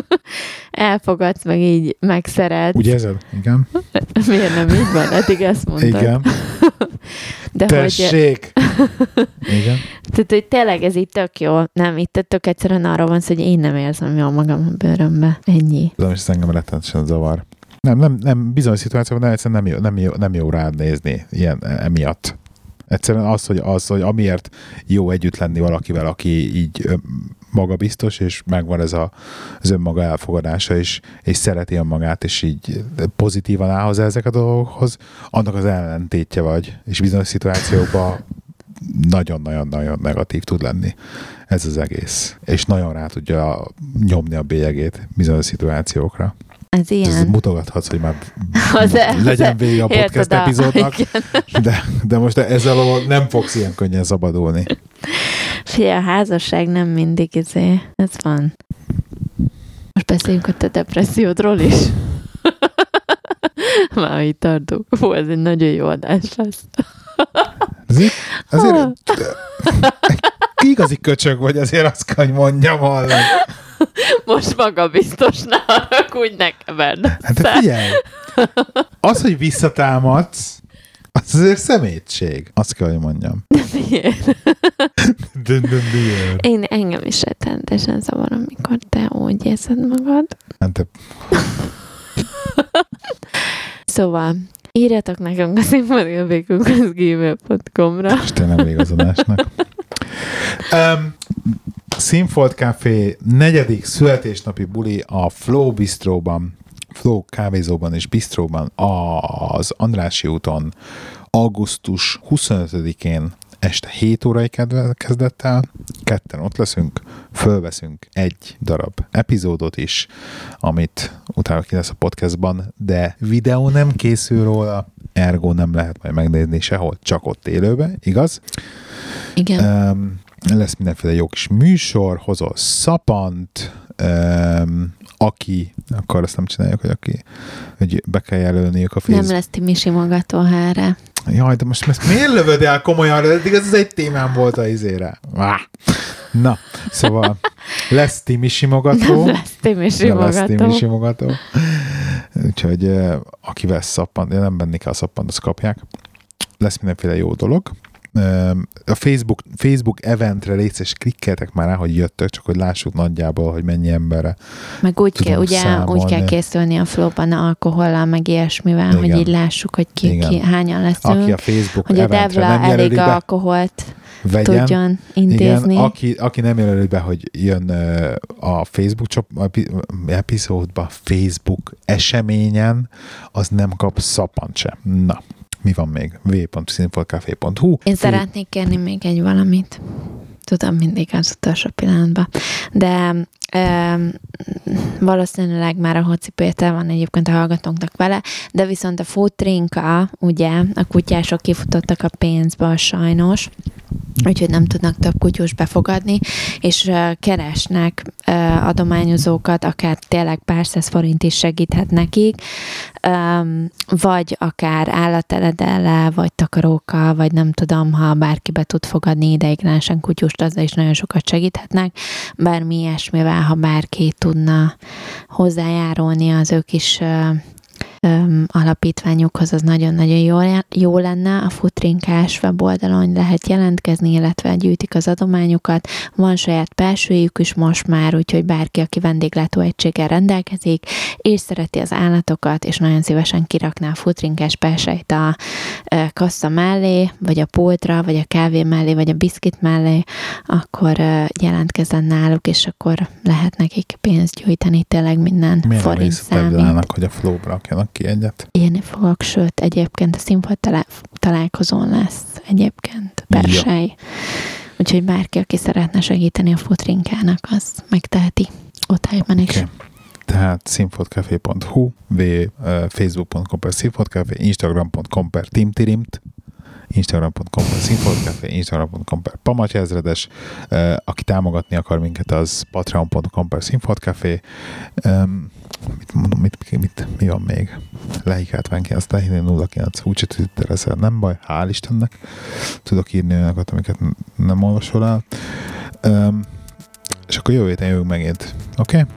[0.70, 2.76] elfogadsz, meg így megszeretsz.
[2.76, 3.16] Úgy érzed?
[3.38, 3.68] Igen.
[4.26, 5.12] Miért nem így van?
[5.12, 6.02] Eddig ezt mondtad.
[6.02, 6.22] Igen.
[7.52, 8.52] De Tessék!
[8.54, 9.28] Hogy...
[9.60, 9.76] Igen.
[10.10, 11.62] Tehát, hogy tényleg ez így tök jó.
[11.72, 15.38] Nem, itt tök egyszerűen arról van szó, hogy én nem érzem jól magam a bőrömbe.
[15.44, 15.92] Ennyi.
[15.96, 17.44] Tudom, és ez engem rettenetesen zavar.
[17.80, 21.26] Nem, nem, nem, bizonyos szituációban nem, egyszerűen nem jó, nem jó, nem jó rád nézni
[21.30, 22.38] ilyen emiatt.
[22.92, 24.48] Egyszerűen az, hogy, az, hogy amiért
[24.86, 26.88] jó együtt lenni valakivel, aki így
[27.50, 29.12] magabiztos, és megvan ez a,
[29.60, 32.84] az önmaga elfogadása, és, és szereti önmagát, és így
[33.16, 34.96] pozitívan áll hozzá ezek a dolgokhoz,
[35.30, 38.24] annak az ellentétje vagy, és bizonyos szituációkban
[39.08, 40.94] nagyon-nagyon-nagyon negatív tud lenni
[41.46, 42.36] ez az egész.
[42.44, 43.64] És nagyon rá tudja
[44.00, 46.34] nyomni a bélyegét bizonyos szituációkra.
[46.76, 47.10] Ez ilyen.
[47.10, 48.14] Ez mutogathatsz, hogy már
[48.82, 48.92] az
[49.24, 50.94] legyen vége a podcast epizódnak,
[51.62, 54.64] de, de most ezzel nem fogsz ilyen könnyen szabadulni.
[55.64, 57.80] Fia, a házasság nem mindig izé.
[57.94, 58.56] Ez van.
[59.92, 61.74] Most beszéljünk a te depressziódról is.
[63.94, 64.86] Már itt tartunk.
[65.00, 66.64] Hú, ez egy nagyon jó adás lesz.
[67.86, 68.12] Azért,
[68.50, 68.88] azért
[70.64, 73.22] igazi köcsög vagy, azért azt kell, hogy mondjam hallani.
[74.24, 76.76] Most maga biztos ne haragudj nekem,
[77.22, 77.90] Hát de figyelj,
[79.00, 80.62] az, hogy visszatámadsz,
[81.12, 82.50] az azért szemétség.
[82.54, 83.44] Azt kell, hogy mondjam.
[83.48, 84.26] De miért?
[85.44, 86.46] De, de miért?
[86.46, 90.26] Én engem is rettenetesen zavar, amikor te úgy érzed magad.
[90.58, 90.86] Hát te...
[93.84, 94.36] szóval,
[94.72, 98.14] írjatok nekünk a színpadélvékunkhoz gmail.com-ra.
[98.22, 99.46] Isten nem igazolásnak.
[100.72, 101.11] Um,
[102.02, 106.56] Színfolt Café negyedik születésnapi buli a Flow Bistróban,
[106.88, 110.74] Flow kávézóban és bistróban az Andrási úton
[111.30, 114.50] augusztus 25-én este 7 órai
[114.94, 115.62] kezdett el,
[116.04, 117.00] ketten ott leszünk,
[117.32, 120.06] fölveszünk egy darab epizódot is,
[120.56, 126.14] amit utána ki lesz a podcastban, de videó nem készül róla, ergo nem lehet majd
[126.14, 128.40] megnézni sehol, csak ott élőben, igaz?
[129.34, 129.88] Igen.
[129.90, 136.90] Um, lesz mindenféle jó kis műsor, hozol szapant, um, aki, akkor azt nem csináljuk, hogy
[136.90, 137.22] aki,
[137.78, 139.26] hogy be kell jelölniük a Facebook.
[139.26, 140.96] Nem lesz Timi simogató hára.
[141.26, 143.30] Jaj, de most ezt miért lövöd el komolyan?
[143.30, 145.20] Eddig ez egy témám volt a izére.
[146.32, 146.58] Na,
[146.90, 147.38] szóval
[147.90, 149.24] lesz Timi simogató.
[149.24, 150.36] Nem lesz Timi simogató.
[150.36, 151.30] Lesz Timi simogató.
[152.46, 152.92] Úgyhogy
[153.40, 155.78] aki vesz szappant, nem benni kell a szappant, azt kapják.
[156.58, 157.70] Lesz mindenféle jó dolog
[158.84, 163.64] a Facebook, Facebook eventre és klikkeltek már rá, hogy jöttök, csak hogy lássuk nagyjából, hogy
[163.64, 164.36] mennyi emberre
[164.80, 169.10] Meg úgy, kell, ugye, úgy kell készülni a flóban alkohollal, meg ilyesmivel, Igen.
[169.10, 171.22] hogy így lássuk, hogy ki, ki hányan leszünk.
[171.22, 173.84] Aki a Facebook hogy a Devla nem elég be, alkoholt
[174.22, 174.58] vegyen.
[174.58, 175.72] tudjon intézni.
[175.72, 177.70] Igen, aki, aki nem jelöli be, hogy jön
[178.40, 179.26] a Facebook csop,
[180.06, 182.88] epizódba, Facebook eseményen,
[183.32, 184.78] az nem kap szapant sem.
[184.82, 185.22] Na,
[185.62, 186.18] mi van még?
[186.22, 189.80] v.színfoltcafé.hu Én szeretnék kérni még egy valamit.
[190.44, 192.28] Tudom, mindig az utolsó pillanatban.
[192.72, 193.14] De
[193.54, 193.98] e,
[195.00, 198.22] valószínűleg már a Hoci Péter van egyébként a hallgatónknak vele,
[198.52, 203.48] de viszont a futrinka, ugye, a kutyások kifutottak a pénzből sajnos,
[204.24, 206.18] úgyhogy nem tudnak több kutyus befogadni,
[206.60, 208.02] és keresnek
[208.62, 212.34] adományozókat, akár tényleg pár száz forint is segíthet nekik,
[213.88, 220.42] vagy akár állateledele, vagy takarókkal, vagy nem tudom, ha bárki be tud fogadni ideiglenesen kutyust,
[220.42, 221.96] azzal is nagyon sokat segíthetnek,
[222.36, 224.76] bármi ilyesmivel, ha bárki tudna
[225.28, 227.00] hozzájárulni az ők is
[228.00, 230.38] öm, alapítványokhoz, az nagyon-nagyon jó,
[230.70, 231.38] jó lenne.
[231.38, 235.88] A Futrinkás weboldalon lehet jelentkezni, illetve gyűjtik az adományokat.
[236.16, 240.86] Van saját belsőjük is most már, úgyhogy bárki, aki vendéglátóegységgel rendelkezik,
[241.16, 245.36] és szereti az állatokat, és nagyon szívesen kirakná a Futrinkás belsejt a
[246.12, 250.02] kassa mellé, vagy a pultra, vagy a kávé mellé, vagy a biszkit mellé,
[250.46, 250.98] akkor
[251.40, 256.90] jelentkezzen náluk, és akkor lehet nekik pénzt gyűjteni, tényleg minden Milyen forint számít.
[256.92, 258.48] hogy a flóbra Találjanak ki egyet.
[258.50, 263.94] Írni fogok, sőt, egyébként a színpad talál- találkozón lesz egyébként persely.
[264.78, 268.48] Úgyhogy bárki, aki szeretne segíteni a futrinkának, az megteheti
[268.88, 269.56] otthányban is.
[269.56, 269.68] Okay.
[270.24, 271.90] Tehát színfotcafé.hu,
[272.88, 276.22] facebook.com per színfotcafé, instagram.com per timtirimt,
[276.88, 280.28] instagram.com per színfotcafé, instagram.com per Pamatya ezredes,
[280.70, 284.40] uh, aki támogatni akar minket, az patreon.com per színfotcafé,
[285.98, 287.78] mit mondom, mit, mit, mi van még?
[288.24, 292.18] Lehikátván ki, azt lehívni 09, úgyse twitterezel, nem baj, hál' Istennek.
[292.82, 293.98] Tudok írni olyanokat, amiket
[294.36, 295.24] nem olvasol el.
[296.02, 296.40] Um,
[297.28, 298.54] és akkor jövő héten jövünk megint.
[298.76, 298.98] Oké?
[298.98, 299.14] Okay?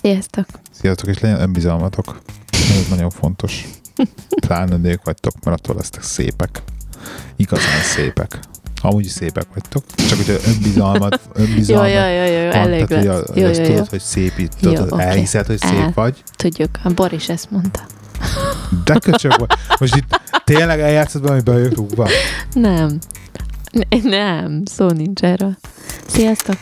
[0.00, 0.46] Sziasztok!
[0.70, 2.22] Sziasztok, és legyen önbizalmatok.
[2.50, 3.64] Ez nagyon fontos.
[4.46, 6.62] Pláne nők vagytok, mert attól lesztek szépek.
[7.36, 8.38] Igazán szépek.
[8.84, 9.84] Amúgy szépek vagytok.
[9.94, 13.26] Csak hogyha önbizalmat, önbizalmat jó, jó, jó, jó, elég tehát, lesz.
[13.26, 13.84] hogy Jó, jó, tudod, jó.
[13.90, 15.02] hogy szép, tudod, oké.
[15.02, 15.92] elhiszed, hogy szép El.
[15.94, 16.22] vagy.
[16.36, 17.80] Tudjuk, a Boris ezt mondta.
[18.84, 19.50] De köcsög vagy.
[19.80, 21.74] Most itt tényleg eljátszod hogy bejött?
[22.52, 22.98] Nem.
[23.70, 25.56] Ne- Nem, szó nincs erről.
[26.06, 26.56] Sziasztok!